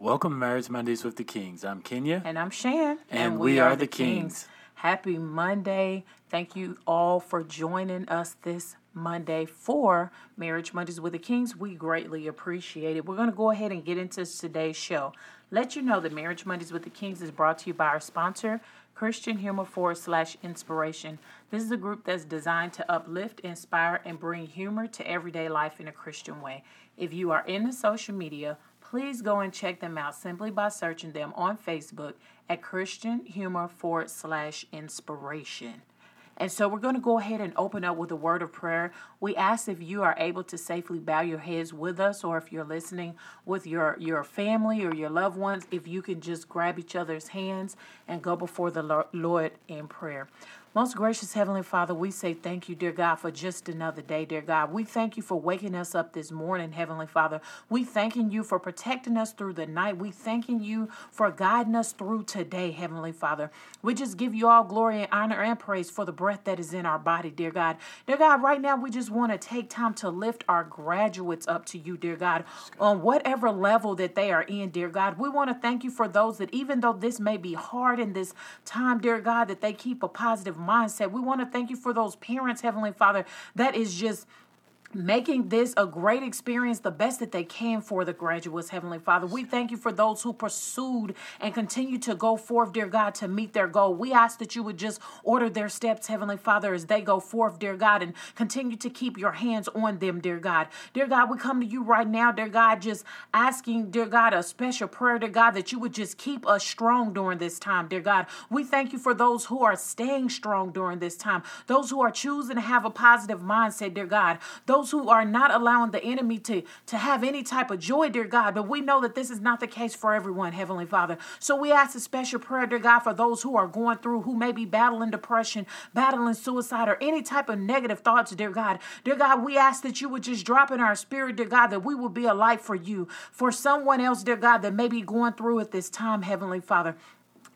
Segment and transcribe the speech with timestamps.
[0.00, 1.64] Welcome to Marriage Mondays with the Kings.
[1.64, 2.22] I'm Kenya.
[2.24, 3.00] And I'm Shan.
[3.10, 4.46] And, we, are, the Kings.
[4.74, 6.04] Happy Monday.
[6.30, 11.56] Thank you all for joining us this Monday for Marriage Mondays with the Kings.
[11.56, 13.06] We greatly appreciate it.
[13.06, 15.14] We're going to go ahead and get into today's show.
[15.50, 17.98] Let you know that Marriage Mondays with the Kings is brought to you by our
[17.98, 18.60] sponsor,
[18.94, 21.18] Christian Humor forward slash inspiration.
[21.50, 25.80] This is a group that's designed to uplift, inspire, and bring humor to everyday life
[25.80, 26.62] in a Christian way.
[26.96, 28.58] If you are in the social media,
[28.90, 32.14] please go and check them out simply by searching them on Facebook
[32.48, 35.82] at Christian Humor forward slash inspiration.
[36.40, 38.92] And so we're going to go ahead and open up with a word of prayer.
[39.18, 42.52] We ask if you are able to safely bow your heads with us, or if
[42.52, 46.78] you're listening with your, your family or your loved ones, if you can just grab
[46.78, 50.28] each other's hands and go before the Lord in prayer.
[50.74, 54.42] Most gracious Heavenly Father, we say thank you, dear God, for just another day, dear
[54.42, 54.70] God.
[54.70, 57.40] We thank you for waking us up this morning, Heavenly Father.
[57.70, 59.96] We thanking you for protecting us through the night.
[59.96, 63.50] We thanking you for guiding us through today, Heavenly Father.
[63.82, 66.74] We just give you all glory and honor and praise for the breath that is
[66.74, 67.78] in our body, dear God.
[68.06, 71.64] Dear God, right now we just want to take time to lift our graduates up
[71.66, 72.44] to you, dear God,
[72.78, 75.18] on whatever level that they are in, dear God.
[75.18, 78.12] We want to thank you for those that even though this may be hard in
[78.12, 78.34] this
[78.66, 81.10] time, dear God, that they keep a positive mindset.
[81.10, 84.26] We want to thank you for those parents, Heavenly Father, that is just
[84.94, 89.26] making this a great experience, the best that they can for the graduates, Heavenly Father.
[89.26, 93.28] We thank you for those who pursued and continue to go forth, dear God, to
[93.28, 93.94] meet their goal.
[93.94, 97.58] We ask that you would just order their steps, Heavenly Father, as they go forth,
[97.58, 100.68] dear God, and continue to keep your hands on them, dear God.
[100.94, 104.42] Dear God, we come to you right now, dear God, just asking, dear God, a
[104.42, 108.00] special prayer, dear God, that you would just keep us strong during this time, dear
[108.00, 108.26] God.
[108.48, 112.10] We thank you for those who are staying strong during this time, those who are
[112.10, 116.02] choosing to have a positive mindset, dear God, those those who are not allowing the
[116.04, 118.54] enemy to, to have any type of joy, dear God.
[118.54, 121.18] But we know that this is not the case for everyone, Heavenly Father.
[121.40, 124.36] So we ask a special prayer, dear God, for those who are going through, who
[124.36, 128.78] may be battling depression, battling suicide, or any type of negative thoughts, dear God.
[129.02, 131.84] Dear God, we ask that you would just drop in our spirit, dear God, that
[131.84, 135.02] we will be a light for you, for someone else, dear God, that may be
[135.02, 136.96] going through at this time, Heavenly Father.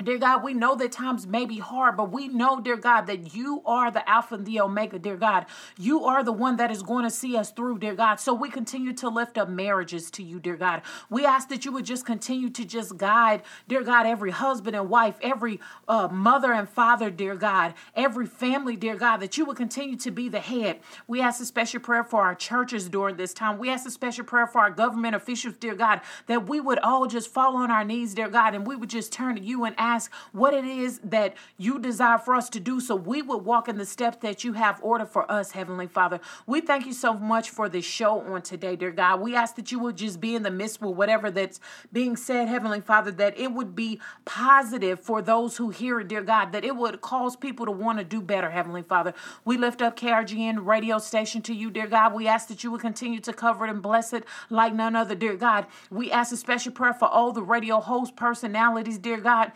[0.04, 3.34] Dear God, we know that times may be hard, but we know, dear God, that
[3.34, 5.46] you are the Alpha and the Omega, dear God.
[5.78, 8.16] You are the one that is going to see us through, dear God.
[8.16, 10.82] So we continue to lift up marriages to you, dear God.
[11.08, 14.88] We ask that you would just continue to just guide, dear God, every husband and
[14.88, 19.56] wife, every uh, mother and father, dear God, every family, dear God, that you would
[19.56, 20.80] continue to be the head.
[21.06, 23.58] We ask a special prayer for our churches during this time.
[23.58, 27.06] We ask a special prayer for our government officials, dear God, that we would all
[27.06, 29.74] just fall on our knees, dear God, and we would just turn to you and
[29.78, 33.44] ask ask what it is that you desire for us to do so we would
[33.44, 36.20] walk in the steps that you have ordered for us, Heavenly Father.
[36.46, 39.20] We thank you so much for this show on today, dear God.
[39.20, 41.60] We ask that you would just be in the midst with whatever that's
[41.92, 46.22] being said, Heavenly Father, that it would be positive for those who hear it, dear
[46.22, 49.12] God, that it would cause people to want to do better, Heavenly Father.
[49.44, 52.14] We lift up KRGN radio station to you, dear God.
[52.14, 55.14] We ask that you would continue to cover it and bless it like none other,
[55.14, 55.66] dear God.
[55.90, 59.52] We ask a special prayer for all the radio host personalities, dear God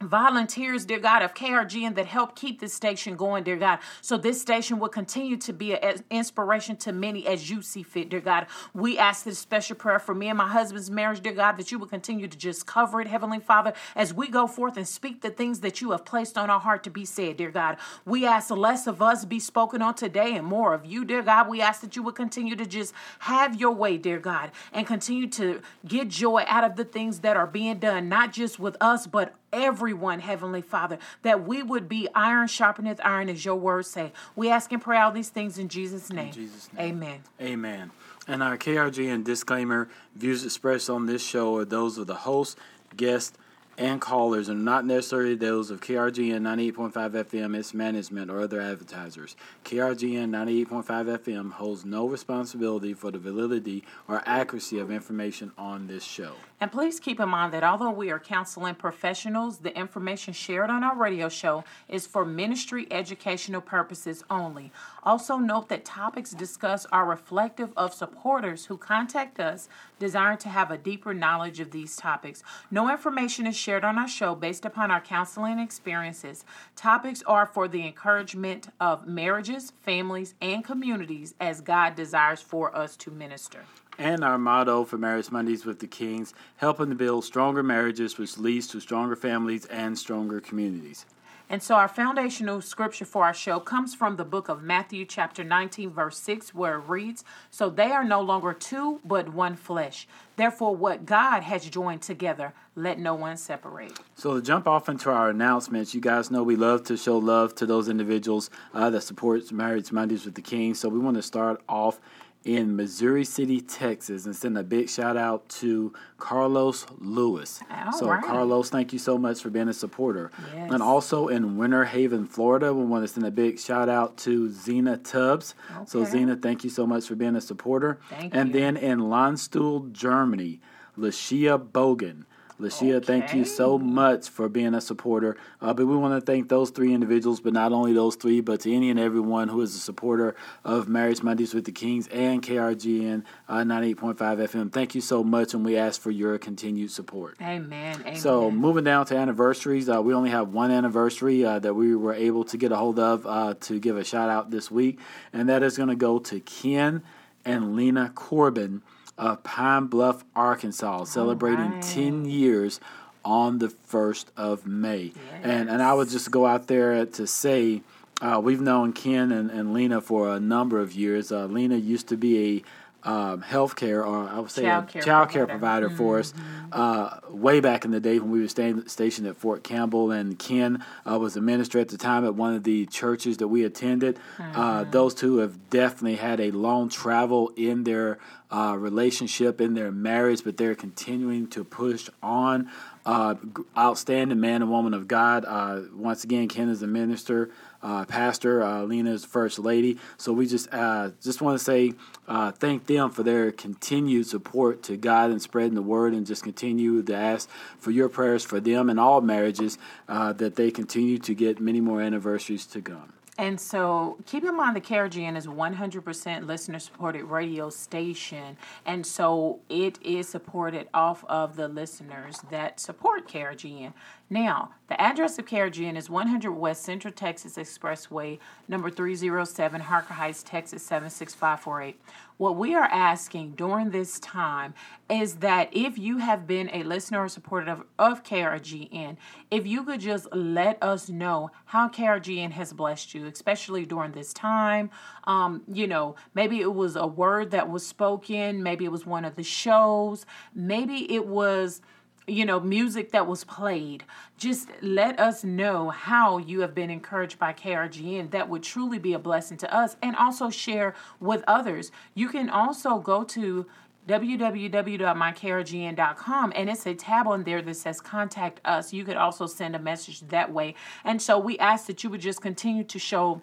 [0.00, 3.80] volunteers, dear God, of KRGN that help keep this station going, dear God.
[4.00, 8.08] So this station will continue to be an inspiration to many as you see fit,
[8.08, 8.46] dear God.
[8.74, 11.78] We ask this special prayer for me and my husband's marriage, dear God, that you
[11.78, 15.30] will continue to just cover it, Heavenly Father, as we go forth and speak the
[15.30, 17.76] things that you have placed on our heart to be said, dear God.
[18.04, 21.48] We ask less of us be spoken on today and more of you, dear God.
[21.48, 25.26] We ask that you would continue to just have your way, dear God, and continue
[25.30, 29.06] to get joy out of the things that are being done, not just with us,
[29.06, 34.12] but everyone, Heavenly Father, that we would be iron sharpeneth iron, as your words say.
[34.36, 36.28] We ask and pray all these things in Jesus' name.
[36.28, 36.96] In Jesus name.
[36.96, 37.20] Amen.
[37.40, 37.90] Amen.
[38.26, 42.58] And our KRGN disclaimer views expressed on this show are those of the host,
[42.96, 43.38] guest,
[43.78, 49.36] and callers and not necessarily those of KRGN 98.5 FM, its management, or other advertisers.
[49.64, 56.02] KRGN 98.5 FM holds no responsibility for the validity or accuracy of information on this
[56.02, 56.34] show.
[56.60, 60.82] And please keep in mind that although we are counseling professionals, the information shared on
[60.82, 64.72] our radio show is for ministry educational purposes only.
[65.04, 69.68] Also, note that topics discussed are reflective of supporters who contact us
[70.00, 72.42] desiring to have a deeper knowledge of these topics.
[72.72, 76.44] No information is shared on our show based upon our counseling experiences.
[76.74, 82.96] Topics are for the encouragement of marriages, families, and communities as God desires for us
[82.96, 83.60] to minister
[83.98, 88.38] and our motto for Marriage Mondays with the Kings, helping to build stronger marriages, which
[88.38, 91.04] leads to stronger families and stronger communities.
[91.50, 95.42] And so our foundational scripture for our show comes from the book of Matthew, chapter
[95.42, 100.06] 19, verse 6, where it reads So they are no longer two, but one flesh.
[100.36, 103.98] Therefore, what God has joined together, let no one separate.
[104.14, 107.54] So, to jump off into our announcements, you guys know we love to show love
[107.56, 110.74] to those individuals uh, that support Marriage Mondays with the King.
[110.74, 111.98] So, we want to start off
[112.44, 117.60] in Missouri City, Texas, and send a big shout out to Carlos Lewis.
[117.70, 118.22] All so, right.
[118.22, 120.30] Carlos, thank you so much for being a supporter.
[120.54, 120.72] Yes.
[120.72, 124.50] And also in Winter Haven, Florida, we want to send a big shout out to
[124.50, 125.54] Zena Tubbs.
[125.70, 125.84] Okay.
[125.86, 126.04] So.
[126.04, 128.00] Zena, thank you so much for being a supporter.
[128.08, 128.60] Thank and you.
[128.60, 130.60] then in Landstuhl, Germany,
[130.96, 132.24] Lashia Bogan.
[132.60, 135.36] Lashia, thank you so much for being a supporter.
[135.60, 138.60] Uh, but we want to thank those three individuals, but not only those three, but
[138.60, 140.34] to any and everyone who is a supporter
[140.64, 144.72] of Marriage Mondays with the Kings and KRGN uh, 98.5 FM.
[144.72, 147.36] Thank you so much, and we ask for your continued support.
[147.40, 148.00] Amen.
[148.00, 148.16] Amen.
[148.16, 152.14] So moving down to anniversaries, uh, we only have one anniversary uh, that we were
[152.14, 154.98] able to get a hold of uh, to give a shout out this week,
[155.32, 157.04] and that is going to go to Ken
[157.44, 158.82] and Lena Corbin
[159.18, 161.82] of Pine Bluff, Arkansas, celebrating right.
[161.82, 162.80] 10 years
[163.24, 165.12] on the 1st of May.
[165.42, 167.82] And, and I would just go out there to say,
[168.20, 171.30] uh, we've known Ken and, and Lena for a number of years.
[171.30, 172.62] Uh, Lena used to be a
[173.04, 175.88] um, healthcare, or I would say Child care child care provider.
[175.88, 176.34] provider for us
[176.72, 180.10] uh, way back in the day when we were staying, stationed at Fort Campbell.
[180.10, 183.48] And Ken uh, was a minister at the time at one of the churches that
[183.48, 184.18] we attended.
[184.38, 188.18] Uh, those two have definitely had a long travel in their
[188.50, 192.70] uh, relationship, in their marriage, but they're continuing to push on.
[193.06, 193.36] Uh,
[193.76, 195.44] outstanding man and woman of God.
[195.46, 197.50] Uh, once again, Ken is a minister,
[197.82, 198.62] uh, pastor.
[198.62, 199.98] Uh, Lena is first lady.
[200.16, 201.94] So we just uh, just want to say
[202.26, 206.42] uh, thank them for their continued support to God and spreading the word, and just
[206.42, 207.48] continue to ask
[207.78, 209.78] for your prayers for them and all marriages
[210.08, 213.12] uh, that they continue to get many more anniversaries to come.
[213.38, 218.56] And so keep in mind the KRGN is 100% listener supported radio station.
[218.84, 223.92] And so it is supported off of the listeners that support KRGN.
[224.30, 228.38] Now, the address of KRGN is 100 West Central Texas Expressway,
[228.68, 231.98] number 307, Harker Heights, Texas 76548.
[232.36, 234.74] What we are asking during this time
[235.08, 239.16] is that if you have been a listener or supporter of, of KRGN,
[239.50, 244.34] if you could just let us know how KRGN has blessed you, especially during this
[244.34, 244.90] time.
[245.24, 249.24] Um, you know, maybe it was a word that was spoken, maybe it was one
[249.24, 251.80] of the shows, maybe it was
[252.28, 254.04] you know, music that was played.
[254.36, 258.30] Just let us know how you have been encouraged by KRGN.
[258.30, 261.90] That would truly be a blessing to us and also share with others.
[262.14, 263.66] You can also go to
[264.06, 268.90] www.mykrgn.com and it's a tab on there that says contact us.
[268.92, 270.74] You could also send a message that way.
[271.04, 273.42] And so we ask that you would just continue to show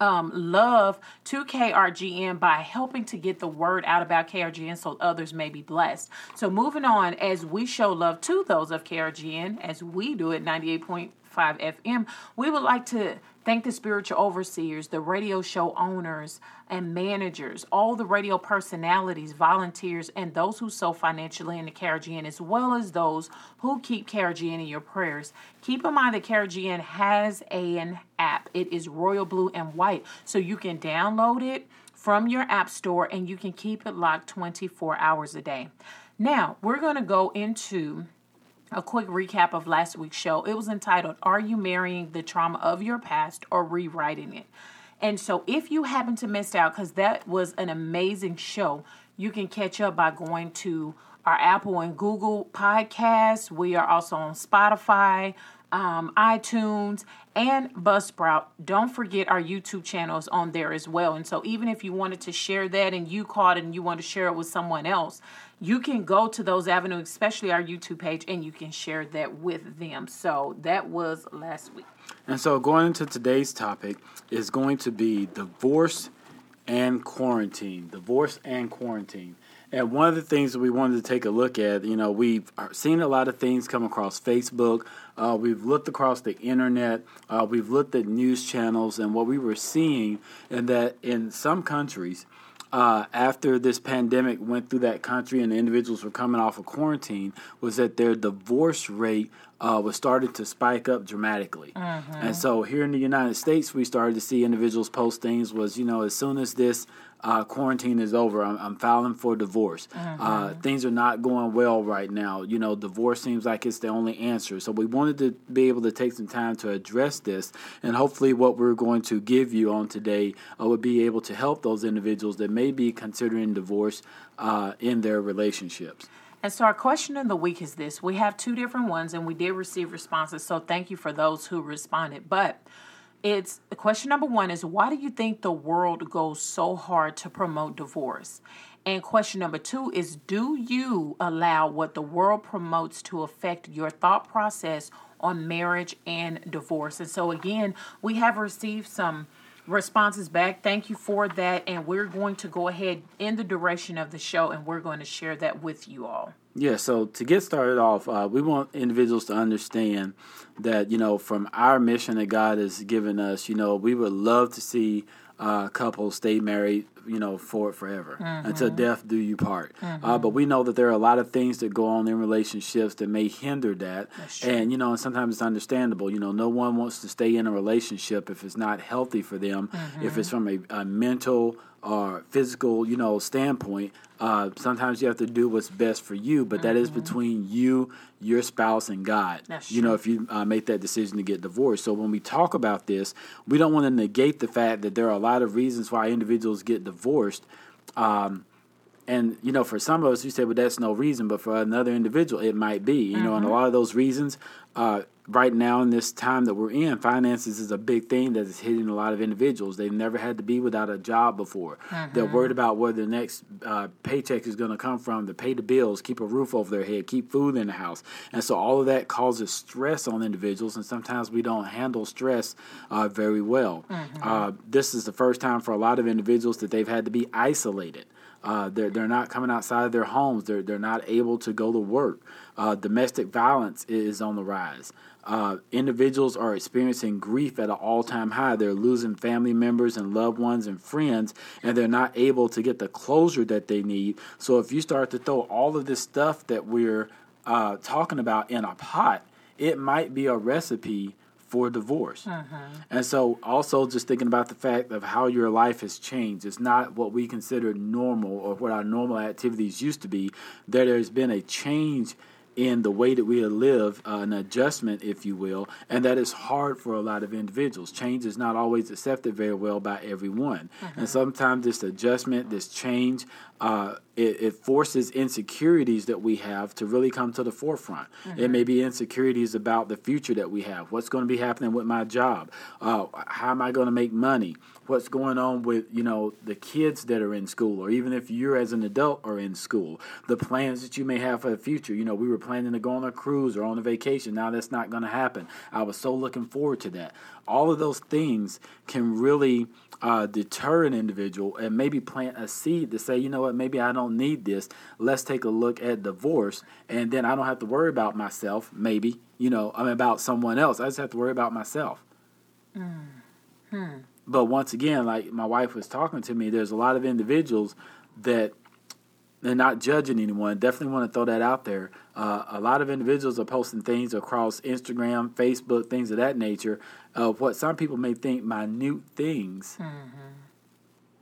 [0.00, 5.32] um, love to KRGN by helping to get the word out about KRGN so others
[5.32, 6.08] may be blessed.
[6.34, 10.42] So, moving on, as we show love to those of KRGN, as we do at
[10.42, 12.06] 98.5 FM,
[12.36, 17.96] we would like to thank the spiritual overseers, the radio show owners and managers, all
[17.96, 22.92] the radio personalities, volunteers, and those who sow financially in into KRGN, as well as
[22.92, 25.32] those who keep KRGN in your prayers.
[25.62, 28.48] Keep in mind that KRGN has an app.
[28.54, 33.08] It is royal blue and white, so you can download it from your app store
[33.12, 35.68] and you can keep it locked 24 hours a day.
[36.18, 38.06] Now, we're going to go into
[38.72, 40.42] a quick recap of last week's show.
[40.44, 44.46] It was entitled, Are You Marrying the Trauma of Your Past or Rewriting It?
[45.00, 48.84] And so, if you happen to miss out, because that was an amazing show,
[49.16, 53.50] you can catch up by going to our Apple and Google podcasts.
[53.50, 55.34] We are also on Spotify,
[55.72, 58.46] um, iTunes, and Buzzsprout.
[58.64, 61.14] Don't forget our YouTube channels on there as well.
[61.14, 63.82] And so, even if you wanted to share that and you caught it and you
[63.82, 65.20] want to share it with someone else,
[65.60, 69.38] you can go to those avenues, especially our YouTube page, and you can share that
[69.38, 70.08] with them.
[70.08, 71.86] So, that was last week.
[72.26, 73.98] And so, going into today's topic
[74.30, 76.10] is going to be divorce
[76.66, 77.88] and quarantine.
[77.88, 79.36] Divorce and quarantine.
[79.72, 82.10] And one of the things that we wanted to take a look at, you know,
[82.10, 84.84] we've seen a lot of things come across Facebook.
[85.16, 87.02] Uh, we've looked across the internet.
[87.28, 90.18] Uh, we've looked at news channels, and what we were seeing,
[90.50, 92.26] and that in some countries,
[92.72, 97.32] uh, after this pandemic went through that country and individuals were coming off of quarantine,
[97.60, 101.72] was that their divorce rate uh, was started to spike up dramatically.
[101.76, 102.14] Mm-hmm.
[102.14, 105.78] And so here in the United States, we started to see individuals post things was,
[105.78, 106.86] you know, as soon as this
[107.22, 109.88] uh, quarantine is over, I'm, I'm filing for divorce.
[109.94, 112.42] Uh, things are not going well right now.
[112.42, 114.58] You know, divorce seems like it's the only answer.
[114.60, 117.52] So we wanted to be able to take some time to address this,
[117.82, 121.34] and hopefully, what we're going to give you on today uh, would be able to
[121.34, 124.02] help those individuals that may be considering divorce
[124.38, 126.08] uh, in their relationships.
[126.42, 128.02] And so our question of the week is this.
[128.02, 130.42] We have two different ones and we did receive responses.
[130.42, 132.28] So thank you for those who responded.
[132.28, 132.62] But
[133.22, 137.30] it's question number one is why do you think the world goes so hard to
[137.30, 138.40] promote divorce?
[138.86, 143.90] And question number two is do you allow what the world promotes to affect your
[143.90, 147.00] thought process on marriage and divorce?
[147.00, 149.26] And so again, we have received some
[149.70, 150.62] responses back.
[150.62, 151.64] Thank you for that.
[151.66, 154.98] And we're going to go ahead in the direction of the show and we're going
[154.98, 156.34] to share that with you all.
[156.54, 160.14] Yeah, so to get started off, uh, we want individuals to understand
[160.58, 164.12] that, you know, from our mission that God has given us, you know, we would
[164.12, 165.04] love to see
[165.40, 168.16] uh, couples stay married, you know, for forever.
[168.44, 169.74] Until death do you part.
[169.82, 172.18] Uh, but we know that there are a lot of things that go on in
[172.18, 174.08] relationships that may hinder that,
[174.44, 176.10] and you know, and sometimes it's understandable.
[176.10, 179.38] You know, no one wants to stay in a relationship if it's not healthy for
[179.38, 179.70] them,
[180.02, 183.92] if it's from a, a mental or physical, you know, standpoint.
[184.18, 187.90] Uh, sometimes you have to do what's best for you, but that is between you,
[188.20, 189.40] your spouse, and God.
[189.48, 191.84] That's you know, if you uh, make that decision to get divorced.
[191.84, 193.14] So when we talk about this,
[193.48, 196.08] we don't want to negate the fact that there are a lot of reasons why
[196.08, 197.46] individuals get divorced.
[197.96, 198.44] Um,
[199.08, 201.56] and you know, for some of us, you say, "Well, that's no reason," but for
[201.56, 202.96] another individual, it might be.
[203.02, 204.36] You know, and a lot of those reasons,
[204.76, 208.40] uh, right now in this time that we're in, finances is a big thing that
[208.40, 209.76] is hitting a lot of individuals.
[209.76, 211.78] They've never had to be without a job before.
[212.12, 215.54] They're worried about where the next uh, paycheck is going to come from to pay
[215.54, 218.56] the bills, keep a roof over their head, keep food in the house, and so
[218.56, 220.76] all of that causes stress on individuals.
[220.76, 222.56] And sometimes we don't handle stress
[222.90, 223.84] uh, very well.
[224.22, 227.10] Uh, this is the first time for a lot of individuals that they've had to
[227.10, 228.06] be isolated.
[228.42, 230.44] Uh, they're, they're not coming outside of their homes.
[230.44, 232.20] They're, they're not able to go to work.
[232.56, 234.92] Uh, domestic violence is on the rise.
[235.24, 238.56] Uh, individuals are experiencing grief at an all time high.
[238.56, 242.78] They're losing family members and loved ones and friends, and they're not able to get
[242.78, 244.18] the closure that they need.
[244.38, 247.08] So, if you start to throw all of this stuff that we're
[247.46, 249.26] uh, talking about in a pot,
[249.58, 252.26] it might be a recipe for divorce.
[252.90, 256.46] And so, also just thinking about the fact of how your life has changed.
[256.46, 260.30] It's not what we consider normal or what our normal activities used to be.
[260.68, 262.14] There's been a change
[262.60, 266.32] in the way that we live, uh, an adjustment, if you will, and that is
[266.32, 267.90] hard for a lot of individuals.
[267.90, 273.24] Change is not always accepted very well by everyone, and sometimes this adjustment, this change,
[273.62, 278.08] uh, it, it forces insecurities that we have to really come to the forefront.
[278.36, 280.92] It may be insecurities about the future that we have.
[280.92, 282.50] What's going to be happening with my job?
[282.80, 284.56] Uh, how am I going to make money?
[284.90, 288.30] What's going on with you know the kids that are in school, or even if
[288.30, 291.56] you're as an adult are in school, the plans that you may have for the
[291.56, 291.94] future.
[291.94, 294.34] You know, we were planning to go on a cruise or on a vacation.
[294.34, 295.46] Now that's not going to happen.
[295.70, 297.14] I was so looking forward to that.
[297.46, 299.68] All of those things can really
[300.02, 303.80] uh, deter an individual and maybe plant a seed to say, you know what, maybe
[303.80, 304.68] I don't need this.
[304.98, 308.70] Let's take a look at divorce, and then I don't have to worry about myself.
[308.72, 310.80] Maybe you know, I'm about someone else.
[310.80, 312.04] I just have to worry about myself.
[314.30, 317.74] But once again, like my wife was talking to me, there's a lot of individuals
[318.22, 318.52] that
[319.42, 320.58] they're not judging anyone.
[320.58, 321.90] Definitely want to throw that out there.
[322.14, 326.78] Uh, a lot of individuals are posting things across Instagram, Facebook, things of that nature,
[327.16, 329.76] of what some people may think minute things,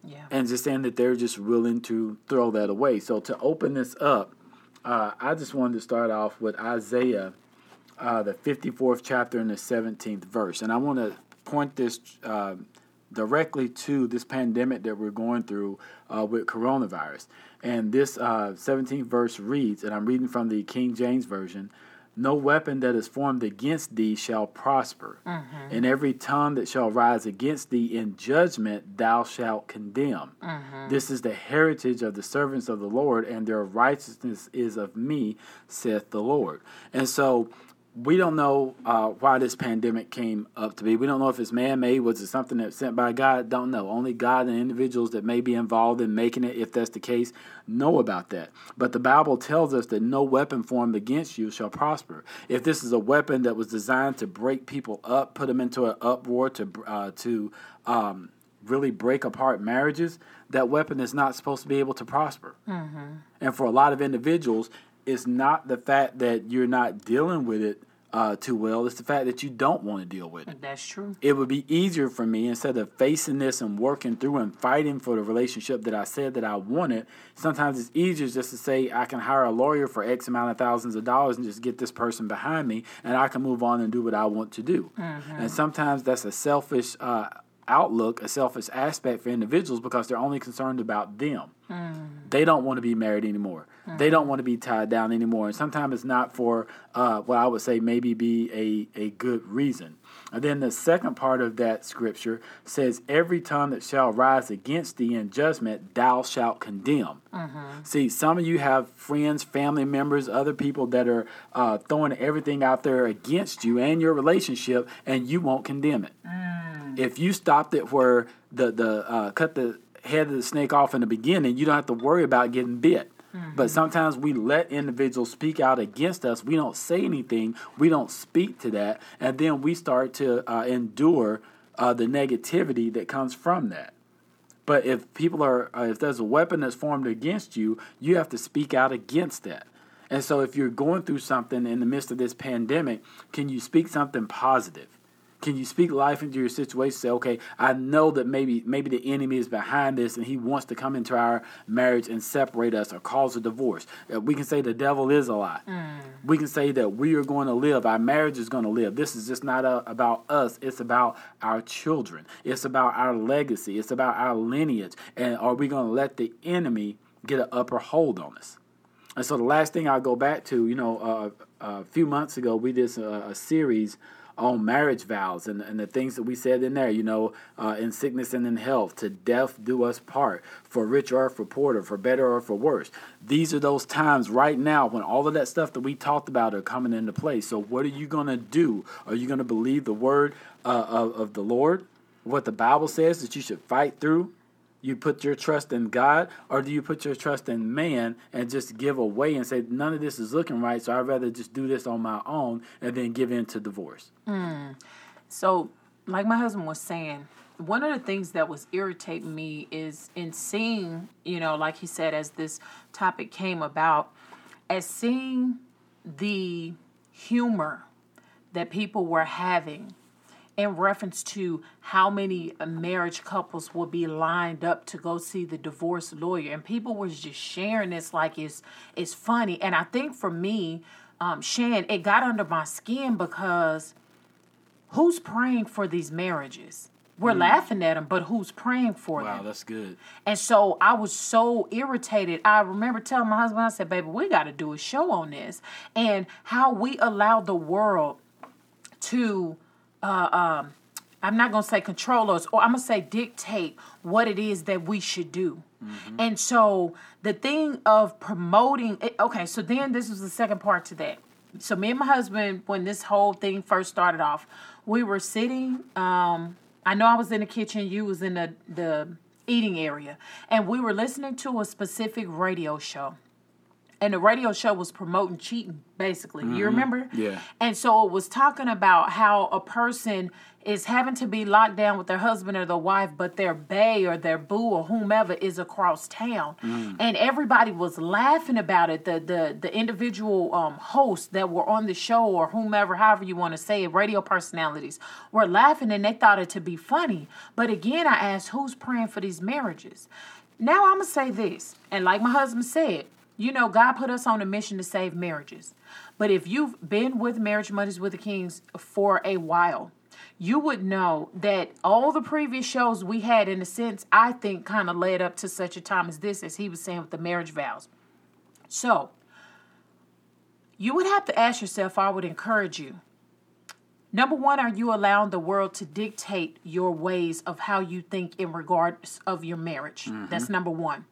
[0.05, 0.27] Yeah.
[0.31, 3.01] and just saying that they're just willing to throw that away.
[3.01, 4.35] So to open this up,
[4.85, 7.33] uh, I just wanted to start off with Isaiah,
[7.99, 12.01] uh, the 54th chapter and the 17th verse, and I want to point this.
[13.13, 15.79] Directly to this pandemic that we're going through
[16.15, 17.27] uh, with coronavirus.
[17.63, 21.71] And this uh, 17th verse reads, and I'm reading from the King James Version
[22.17, 25.19] No weapon that is formed against thee shall prosper,
[25.71, 30.33] and every tongue that shall rise against thee in judgment thou shalt condemn.
[30.89, 34.97] This is the heritage of the servants of the Lord, and their righteousness is of
[34.97, 35.37] me,
[35.67, 36.61] saith the Lord.
[36.93, 37.49] And so,
[38.05, 40.95] we don't know uh, why this pandemic came up to be.
[40.95, 42.01] We don't know if it's man made.
[42.01, 43.49] Was it something that's sent by God?
[43.49, 43.89] Don't know.
[43.89, 47.33] Only God and individuals that may be involved in making it, if that's the case,
[47.67, 48.51] know about that.
[48.77, 52.25] But the Bible tells us that no weapon formed against you shall prosper.
[52.49, 55.87] If this is a weapon that was designed to break people up, put them into
[55.87, 57.51] an uproar, to uh, to
[57.87, 58.31] um,
[58.65, 62.55] really break apart marriages, that weapon is not supposed to be able to prosper.
[63.41, 64.71] And for a lot of individuals,
[65.05, 68.87] it's not the fact that you're not dealing with it uh, too well.
[68.87, 70.61] It's the fact that you don't want to deal with it.
[70.61, 71.17] That's true.
[71.21, 74.99] It would be easier for me instead of facing this and working through and fighting
[74.99, 77.07] for the relationship that I said that I wanted.
[77.35, 80.59] Sometimes it's easier just to say I can hire a lawyer for X amount of
[80.59, 83.81] thousands of dollars and just get this person behind me, and I can move on
[83.81, 84.91] and do what I want to do.
[84.99, 85.33] Mm-hmm.
[85.33, 86.97] And sometimes that's a selfish.
[87.01, 87.29] Uh,
[87.71, 91.51] outlook, a selfish aspect for individuals because they're only concerned about them.
[91.71, 92.31] Mm.
[92.31, 93.67] They don't want to be married anymore.
[93.87, 93.99] Mm.
[93.99, 95.47] They don't want to be tied down anymore.
[95.47, 99.47] And sometimes it's not for uh, what I would say maybe be a, a good
[99.47, 99.97] reason.
[100.33, 104.99] And then the second part of that scripture says, Every tongue that shall rise against
[104.99, 107.23] thee in judgment, thou shalt condemn.
[107.33, 107.83] Mm-hmm.
[107.85, 112.63] See, some of you have friends, family members, other people that are uh, throwing everything
[112.63, 116.13] out there against you and your relationship, and you won't condemn it.
[116.27, 116.99] Mm.
[116.99, 120.95] If you stopped it where the, the uh, cut the head of the snake off
[120.95, 123.13] in the beginning, you don't have to worry about getting bit.
[123.35, 123.57] Mm-hmm.
[123.57, 126.43] But sometimes we let individuals speak out against us.
[126.43, 127.55] We don't say anything.
[127.77, 129.03] We don't speak to that.
[129.21, 131.41] And then we start to uh, endure
[131.77, 133.93] uh, the negativity that comes from that.
[134.67, 138.29] But if people are, uh, if there's a weapon that's formed against you, you have
[138.31, 139.67] to speak out against that.
[140.11, 143.61] And so if you're going through something in the midst of this pandemic, can you
[143.61, 144.89] speak something positive?
[145.41, 146.99] Can you speak life into your situation?
[146.99, 150.67] Say, okay, I know that maybe maybe the enemy is behind this and he wants
[150.67, 153.87] to come into our marriage and separate us or cause a divorce.
[154.13, 155.61] Uh, we can say the devil is a lie.
[155.69, 156.01] Mm.
[156.25, 157.87] We can say that we are going to live.
[157.87, 158.97] Our marriage is going to live.
[158.97, 160.59] This is just not a, uh, about us.
[160.61, 162.27] It's about our children.
[162.43, 163.79] It's about our legacy.
[163.79, 164.95] It's about our lineage.
[165.17, 168.59] And are we going to let the enemy get an upper hold on us?
[169.15, 171.31] And so the last thing I'll go back to, you know, uh,
[171.61, 173.99] a few months ago, we did a, a series
[174.39, 177.77] on marriage vows and, and the things that we said in there, you know, uh,
[177.79, 181.83] in sickness and in health, to death do us part, for rich or for poor,
[181.83, 182.91] for better or for worse.
[183.25, 186.55] These are those times right now when all of that stuff that we talked about
[186.55, 187.41] are coming into play.
[187.41, 188.85] So, what are you going to do?
[189.07, 191.87] Are you going to believe the word uh, of, of the Lord?
[192.25, 194.33] What the Bible says that you should fight through?
[194.81, 198.49] You put your trust in God or do you put your trust in man and
[198.49, 201.53] just give away and say none of this is looking right so I'd rather just
[201.53, 204.13] do this on my own and then give in to divorce.
[204.27, 204.77] Mm.
[205.29, 205.71] So
[206.07, 207.27] like my husband was saying
[207.59, 211.87] one of the things that was irritating me is in seeing, you know, like he
[211.87, 212.61] said as this
[212.93, 214.13] topic came about
[214.71, 215.59] as seeing
[216.05, 216.73] the
[217.11, 217.83] humor
[218.53, 219.93] that people were having
[220.59, 225.57] in reference to how many marriage couples will be lined up to go see the
[225.57, 228.61] divorce lawyer and people was just sharing this like it's
[228.97, 230.83] it's funny and i think for me
[231.21, 233.95] um shan it got under my skin because
[234.91, 236.91] who's praying for these marriages
[237.21, 237.41] we're mm.
[237.41, 239.39] laughing at them, but who's praying for wow, them?
[239.39, 239.97] Wow, that's good.
[240.25, 242.41] And so I was so irritated.
[242.45, 245.31] I remember telling my husband, I said, baby, we got to do a show on
[245.31, 245.61] this.
[245.97, 248.19] And how we allow the world
[249.01, 249.57] to
[250.03, 250.75] uh, um,
[251.23, 254.39] I'm not going to say control us, or I'm going to say dictate what it
[254.39, 255.63] is that we should do.
[255.85, 256.21] Mm-hmm.
[256.21, 260.85] And so the thing of promoting, it, okay, so then this was the second part
[260.87, 261.19] to that.
[261.59, 264.47] So me and my husband, when this whole thing first started off,
[264.87, 265.85] we were sitting.
[265.97, 266.57] Um,
[266.87, 269.09] I know I was in the kitchen, you was in the the
[269.47, 270.19] eating area,
[270.51, 273.17] and we were listening to a specific radio show
[274.01, 276.45] and the radio show was promoting cheating basically.
[276.45, 276.55] Mm-hmm.
[276.55, 277.09] you remember?
[277.13, 277.41] Yeah.
[277.61, 280.31] And so it was talking about how a person
[280.65, 284.01] is having to be locked down with their husband or their wife but their bae
[284.01, 286.55] or their boo or whomever is across town.
[286.63, 286.97] Mm.
[287.01, 289.05] and everybody was laughing about it.
[289.05, 293.35] The the the individual um, hosts that were on the show or whomever however you
[293.35, 295.01] want to say it radio personalities
[295.33, 297.27] were laughing and they thought it to be funny.
[297.57, 300.09] But again i asked who's praying for these marriages?
[300.61, 303.07] Now i'm gonna say this and like my husband said
[303.39, 305.73] you know, God put us on a mission to save marriages.
[306.19, 309.93] But if you've been with Marriage Mondays with the Kings for a while,
[310.39, 314.67] you would know that all the previous shows we had, in a sense, I think
[314.67, 317.11] kind of led up to such a time as this, as he was saying with
[317.11, 317.89] the marriage vows.
[318.69, 319.11] So,
[320.77, 323.01] you would have to ask yourself, I would encourage you.
[324.13, 328.39] Number one, are you allowing the world to dictate your ways of how you think
[328.39, 330.07] in regards of your marriage?
[330.07, 330.27] Mm-hmm.
[330.31, 331.05] That's number one.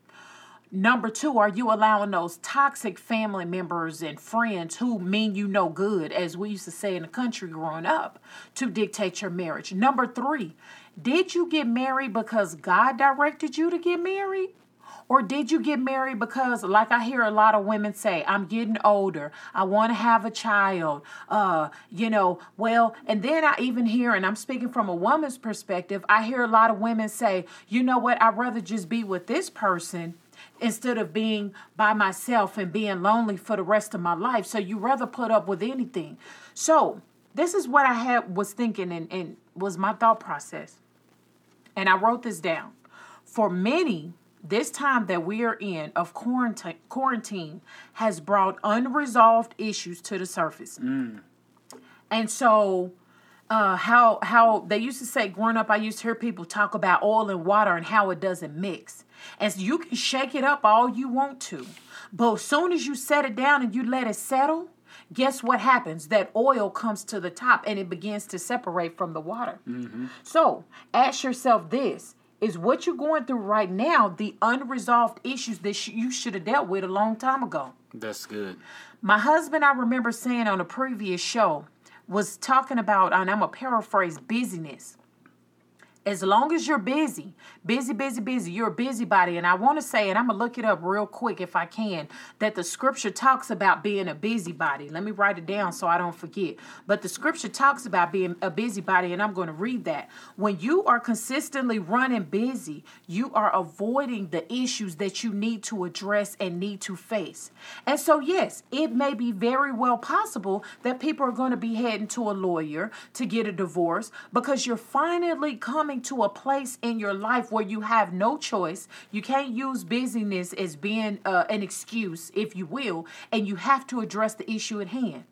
[0.73, 5.69] Number two, are you allowing those toxic family members and friends who mean you no
[5.69, 8.19] good, as we used to say in the country growing up,
[8.57, 9.73] to dictate your marriage?
[9.73, 10.57] Number three,
[11.01, 14.51] did you get married because God directed you to get married?
[15.09, 18.47] Or did you get married because, like I hear a lot of women say, I'm
[18.47, 23.55] getting older, I want to have a child, uh, you know, well, and then I
[23.61, 27.09] even hear, and I'm speaking from a woman's perspective, I hear a lot of women
[27.09, 30.15] say, you know what, I'd rather just be with this person
[30.61, 34.47] instead of being by myself and being lonely for the rest of my life.
[34.47, 36.19] So you rather put up with anything.
[36.55, 37.03] So
[37.35, 40.77] this is what I had was thinking and, and was my thought process.
[41.75, 42.73] And I wrote this down.
[43.25, 47.61] For many, this time that we are in of quarantine quarantine
[47.95, 50.79] has brought unresolved issues to the surface.
[52.11, 52.93] And so
[53.51, 56.75] uh, how how they used to say growing up, I used to hear people talk
[56.75, 59.05] about oil and water and how it doesn't mix.
[59.39, 61.67] And so you can shake it up all you want to,
[62.13, 64.69] but as soon as you set it down and you let it settle,
[65.13, 66.09] guess what happens?
[66.09, 69.59] That oil comes to the top and it begins to separate from the water.
[69.69, 70.07] Mm-hmm.
[70.23, 72.15] So ask yourself this.
[72.39, 76.69] Is what you're going through right now the unresolved issues that you should have dealt
[76.69, 77.73] with a long time ago?
[77.95, 78.57] That's good.
[79.01, 81.65] My husband, I remember saying on a previous show,
[82.07, 84.99] was talking about, and I'm going to paraphrase busyness.
[86.05, 87.35] As long as you're busy,
[87.67, 89.37] busy, busy, busy, you're a busybody.
[89.37, 91.57] And I want to say, and I'm going to look it up real quick if
[91.57, 94.89] I can, that the scripture talks about being a busybody.
[94.89, 96.57] Let me write it down so I don't forget.
[96.87, 100.09] But the scripture talks about being a busybody, and I'm going to read that.
[100.37, 105.85] When you are consistently running busy, you are avoiding the issues that you need to
[105.85, 107.51] address and need to face.
[107.87, 111.75] And so, yes, it may be very well possible that people are going to be
[111.75, 116.79] heading to a lawyer to get a divorce because you're finally coming to a place
[116.83, 118.87] in your life where you have no choice.
[119.11, 123.87] You can't use busyness as being uh, an excuse, if you will, and you have
[123.87, 125.25] to address the issue at hand.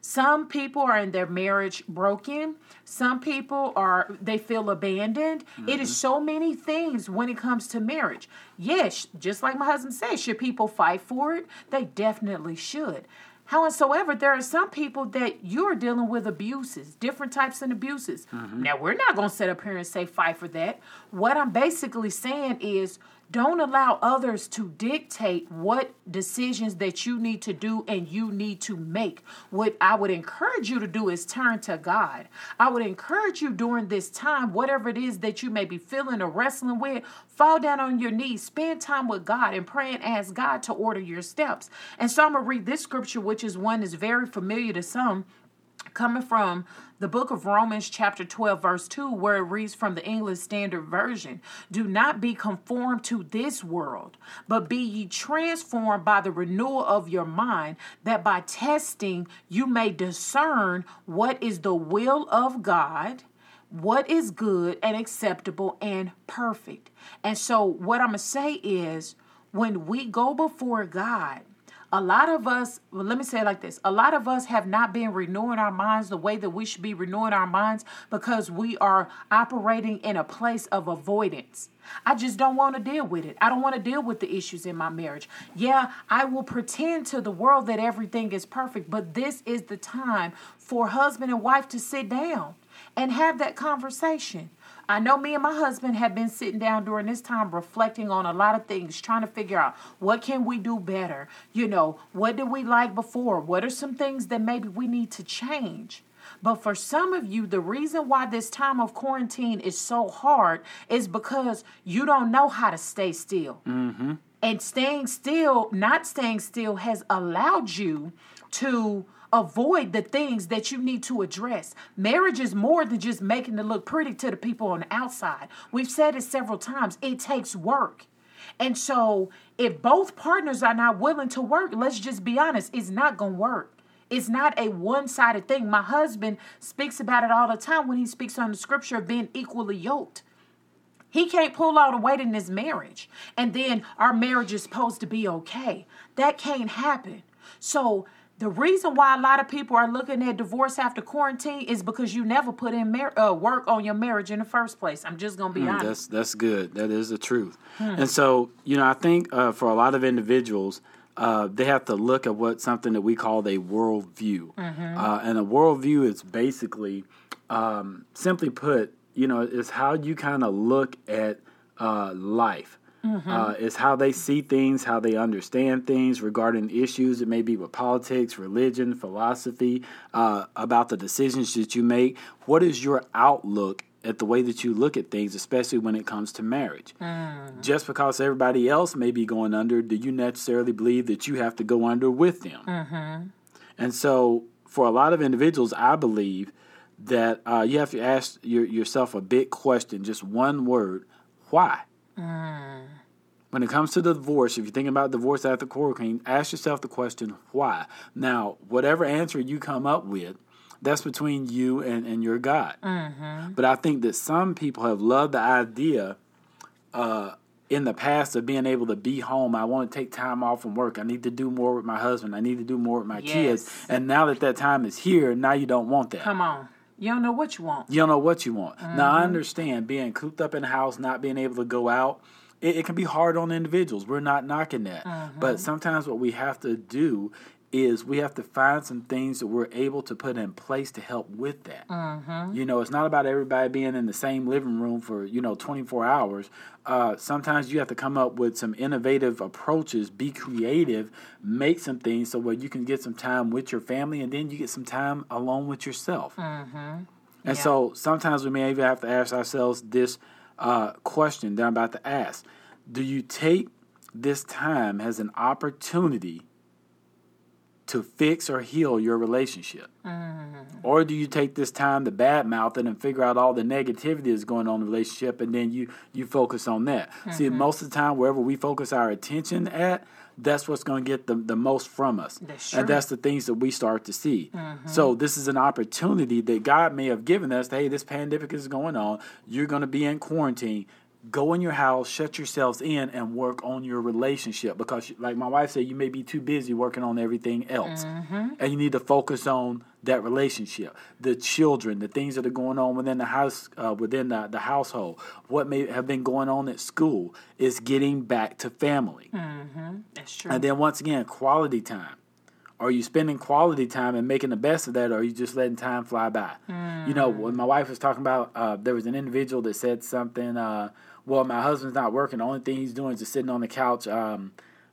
[0.00, 2.56] Some people are in their marriage broken.
[2.84, 5.44] Some people are they feel abandoned.
[5.68, 8.28] It is so many things when it comes to marriage.
[8.56, 11.46] Yes, just like my husband said, should people fight for it?
[11.70, 13.06] They definitely should.
[13.48, 18.26] Howsoever, there are some people that you're dealing with abuses, different types of abuses.
[18.30, 18.62] Mm-hmm.
[18.62, 20.80] Now, we're not going to sit up here and say fight for that.
[21.12, 22.98] What I'm basically saying is
[23.30, 28.60] don't allow others to dictate what decisions that you need to do and you need
[28.62, 29.22] to make.
[29.50, 32.28] What I would encourage you to do is turn to God.
[32.58, 36.22] I would encourage you during this time, whatever it is that you may be feeling
[36.22, 40.02] or wrestling with, fall down on your knees, spend time with God and pray and
[40.02, 41.68] ask God to order your steps.
[41.98, 44.82] And so I'm going to read this scripture, which is one that's very familiar to
[44.82, 45.26] some
[45.94, 46.64] coming from
[46.98, 50.82] the book of Romans, chapter 12, verse 2, where it reads from the English Standard
[50.82, 54.16] Version Do not be conformed to this world,
[54.48, 59.90] but be ye transformed by the renewal of your mind, that by testing you may
[59.90, 63.22] discern what is the will of God
[63.70, 66.90] what is good and acceptable and perfect.
[67.22, 69.14] And so, what I'm going to say is
[69.52, 71.40] when we go before God,
[71.92, 74.46] a lot of us, well, let me say it like this a lot of us
[74.46, 77.84] have not been renewing our minds the way that we should be renewing our minds
[78.10, 81.70] because we are operating in a place of avoidance.
[82.04, 83.38] I just don't want to deal with it.
[83.40, 85.28] I don't want to deal with the issues in my marriage.
[85.54, 89.78] Yeah, I will pretend to the world that everything is perfect, but this is the
[89.78, 92.56] time for husband and wife to sit down
[92.96, 94.50] and have that conversation.
[94.88, 98.24] I know me and my husband have been sitting down during this time reflecting on
[98.24, 101.28] a lot of things, trying to figure out what can we do better?
[101.52, 103.38] You know, what did we like before?
[103.38, 106.04] What are some things that maybe we need to change?
[106.42, 110.62] But for some of you, the reason why this time of quarantine is so hard
[110.88, 113.60] is because you don't know how to stay still.
[113.66, 114.14] Mm-hmm.
[114.40, 118.12] And staying still, not staying still, has allowed you
[118.52, 121.74] to avoid the things that you need to address.
[121.96, 125.48] Marriage is more than just making it look pretty to the people on the outside.
[125.72, 128.06] We've said it several times, it takes work.
[128.58, 132.90] And so, if both partners are not willing to work, let's just be honest, it's
[132.90, 133.74] not going to work.
[134.10, 135.68] It's not a one sided thing.
[135.68, 139.06] My husband speaks about it all the time when he speaks on the scripture of
[139.06, 140.22] being equally yoked.
[141.10, 143.08] He can't pull all the weight in his marriage.
[143.36, 145.86] And then our marriage is supposed to be okay.
[146.16, 147.22] That can't happen.
[147.60, 148.06] So,
[148.38, 152.14] the reason why a lot of people are looking at divorce after quarantine is because
[152.14, 155.04] you never put in mar- uh, work on your marriage in the first place.
[155.04, 155.84] I'm just going to be honest.
[155.84, 156.74] That's that's good.
[156.74, 157.58] That is the truth.
[157.80, 160.80] And so, you know, I think uh, for a lot of individuals,
[161.16, 164.52] uh, they have to look at what something that we call a worldview.
[164.56, 167.04] Uh, and a worldview is basically,
[167.50, 171.40] um, simply put, you know, is how you kind of look at
[171.78, 172.12] uh,
[173.04, 173.28] life.
[173.30, 177.20] Uh, is how they see things, how they understand things regarding issues.
[177.20, 179.82] It may be with politics, religion, philosophy,
[180.12, 182.18] uh, about the decisions that you make.
[182.46, 186.06] What is your outlook at the way that you look at things, especially when it
[186.06, 186.94] comes to marriage?
[187.60, 191.56] Just because everybody else may be going under, do you necessarily believe that you have
[191.56, 192.60] to go under with them?
[193.78, 196.52] And so, for a lot of individuals, I believe
[196.98, 201.04] that uh, you have to ask your, yourself a big question, just one word:
[201.50, 201.80] Why?
[203.50, 206.80] When it comes to the divorce, if you're thinking about divorce after quarantine, ask yourself
[206.80, 207.86] the question, why?
[208.14, 210.36] Now, whatever answer you come up with,
[210.80, 212.76] that's between you and, and your God.
[212.82, 213.52] Mm-hmm.
[213.52, 216.16] But I think that some people have loved the idea
[216.94, 217.32] uh,
[217.68, 219.54] in the past of being able to be home.
[219.54, 220.98] I want to take time off from work.
[220.98, 222.36] I need to do more with my husband.
[222.36, 223.32] I need to do more with my yes.
[223.32, 223.86] kids.
[223.88, 226.22] And now that that time is here, now you don't want that.
[226.22, 226.68] Come on.
[226.98, 227.90] You don't know what you want.
[227.90, 228.78] You don't know what you want.
[228.78, 228.96] Mm-hmm.
[228.96, 232.20] Now, I understand being cooped up in the house, not being able to go out.
[232.60, 234.06] It, it can be hard on individuals.
[234.06, 235.04] We're not knocking that.
[235.04, 235.38] Mm-hmm.
[235.38, 237.30] But sometimes what we have to do
[237.70, 241.00] is we have to find some things that we're able to put in place to
[241.02, 241.86] help with that.
[241.88, 242.54] Mm-hmm.
[242.54, 245.54] You know, it's not about everybody being in the same living room for, you know,
[245.54, 246.50] 24 hours.
[246.86, 251.10] Uh, sometimes you have to come up with some innovative approaches, be creative,
[251.42, 254.50] make some things so where you can get some time with your family and then
[254.50, 256.34] you get some time alone with yourself.
[256.36, 256.76] Mm-hmm.
[256.76, 257.06] And
[257.44, 257.52] yeah.
[257.52, 260.18] so sometimes we may even have to ask ourselves this
[260.58, 262.44] uh, question that I'm about to ask
[262.90, 263.68] Do you take
[264.14, 266.47] this time as an opportunity?
[267.88, 269.90] To fix or heal your relationship?
[270.04, 270.54] Mm.
[270.82, 274.24] Or do you take this time to badmouth it and figure out all the negativity
[274.24, 277.10] that's going on in the relationship and then you, you focus on that?
[277.10, 277.30] Mm-hmm.
[277.32, 280.06] See, most of the time, wherever we focus our attention at,
[280.40, 282.38] that's what's going to get the, the most from us.
[282.38, 284.50] That's and that's the things that we start to see.
[284.54, 284.88] Mm-hmm.
[284.88, 287.68] So, this is an opportunity that God may have given us.
[287.68, 289.18] Hey, this pandemic is going on.
[289.48, 290.86] You're going to be in quarantine
[291.30, 294.76] go in your house, shut yourselves in, and work on your relationship.
[294.76, 298.48] Because, like my wife said, you may be too busy working on everything else, mm-hmm.
[298.58, 302.78] and you need to focus on that relationship, the children, the things that are going
[302.78, 306.68] on within the house, uh, within the, the household, what may have been going on
[306.68, 309.28] at school is getting back to family.
[309.34, 309.96] Mm-hmm.
[310.14, 310.50] That's true.
[310.52, 312.14] And then once again, quality time.
[312.80, 315.56] Are you spending quality time and making the best of that, or are you just
[315.56, 316.52] letting time fly by?
[316.70, 317.08] Mm.
[317.08, 320.04] You know, when my wife was talking about, uh, there was an individual that said
[320.04, 320.56] something.
[320.56, 320.90] Uh,
[321.28, 322.38] well, my husband's not working.
[322.38, 324.52] The only thing he's doing is just sitting on the couch, um,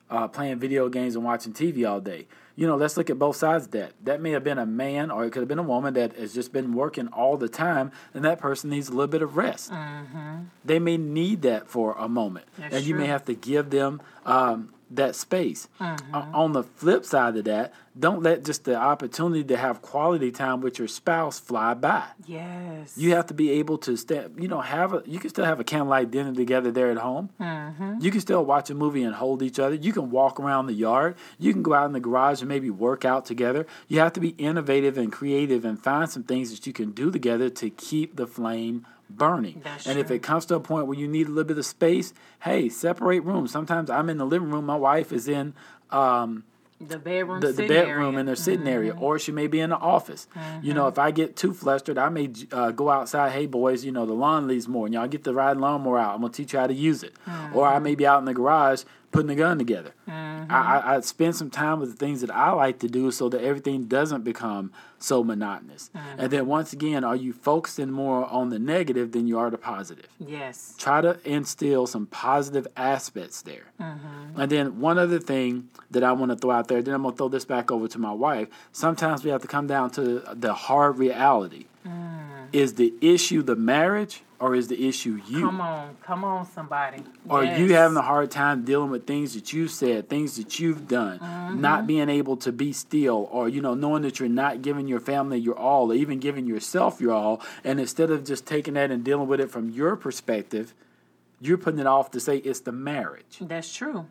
[0.09, 2.27] uh, playing video games and watching TV all day.
[2.57, 3.93] You know, let's look at both sides of that.
[4.03, 6.33] That may have been a man or it could have been a woman that has
[6.33, 9.71] just been working all the time, and that person needs a little bit of rest.
[9.71, 10.43] Mm-hmm.
[10.63, 13.01] They may need that for a moment, That's and you true.
[13.01, 15.67] may have to give them um, that space.
[15.79, 16.15] Mm-hmm.
[16.15, 20.31] Uh, on the flip side of that, don't let just the opportunity to have quality
[20.31, 22.03] time with your spouse fly by.
[22.25, 22.97] Yes.
[22.97, 25.59] You have to be able to stay, you know, have a you can still have
[25.59, 27.29] a candlelight dinner together there at home.
[27.39, 27.95] Mm-hmm.
[28.01, 29.75] You can still watch a movie and hold each other.
[29.75, 31.15] You can walk around the yard.
[31.39, 33.65] You can go out in the garage and maybe work out together.
[33.87, 37.11] You have to be innovative and creative and find some things that you can do
[37.11, 39.61] together to keep the flame burning.
[39.63, 40.01] That's and true.
[40.01, 42.69] if it comes to a point where you need a little bit of space, hey,
[42.69, 43.51] separate rooms.
[43.51, 45.53] Sometimes I'm in the living room, my wife is in
[45.91, 46.43] um,
[46.81, 48.67] the bedroom, the, the bedroom in their sitting mm-hmm.
[48.67, 50.27] area, or she may be in the office.
[50.35, 50.65] Mm-hmm.
[50.65, 53.31] You know, if I get too flustered, I may uh, go outside.
[53.31, 56.15] Hey, boys, you know the lawn leaves more, and y'all get the ride lawnmower out.
[56.15, 57.13] I'm gonna teach you how to use it.
[57.25, 57.55] Mm-hmm.
[57.55, 58.83] Or I may be out in the garage
[59.15, 59.93] putting the gun together.
[60.08, 60.51] Mm-hmm.
[60.51, 63.30] I, I, I, spend some time with the things that I like to do so
[63.30, 65.89] that everything doesn't become so monotonous.
[65.95, 66.19] Mm-hmm.
[66.19, 69.58] And then once again, are you focusing more on the negative than you are the
[69.58, 70.08] positive?
[70.19, 70.75] Yes.
[70.78, 73.65] Try to instill some positive aspects there.
[73.80, 74.39] Mm-hmm.
[74.39, 77.13] And then one other thing that I want to throw out there, then I'm going
[77.13, 78.47] to throw this back over to my wife.
[78.71, 81.65] Sometimes we have to come down to the hard reality.
[81.85, 82.47] Mm.
[82.51, 85.41] Is the issue the marriage or is the issue you?
[85.41, 87.03] Come on, come on, somebody.
[87.29, 87.59] Are yes.
[87.59, 91.19] you having a hard time dealing with things that you said, things that you've done,
[91.19, 91.61] mm-hmm.
[91.61, 94.99] not being able to be still, or you know, knowing that you're not giving your
[94.99, 98.91] family your all, or even giving yourself your all, and instead of just taking that
[98.91, 100.73] and dealing with it from your perspective,
[101.39, 103.37] you're putting it off to say it's the marriage.
[103.41, 104.05] That's true.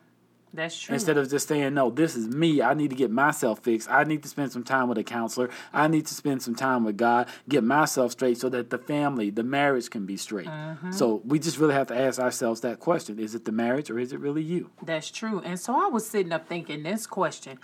[0.55, 0.95] That's true.
[0.95, 2.62] Instead of just saying, no, this is me.
[2.62, 3.90] I need to get myself fixed.
[3.90, 5.51] I need to spend some time with a counselor.
[5.73, 9.31] I need to spend some time with God, get myself straight so that the family,
[9.31, 10.47] the marriage can be straight.
[10.47, 10.93] Mm-hmm.
[10.93, 13.99] So we just really have to ask ourselves that question Is it the marriage or
[13.99, 14.71] is it really you?
[14.81, 15.40] That's true.
[15.40, 17.59] And so I was sitting up thinking this question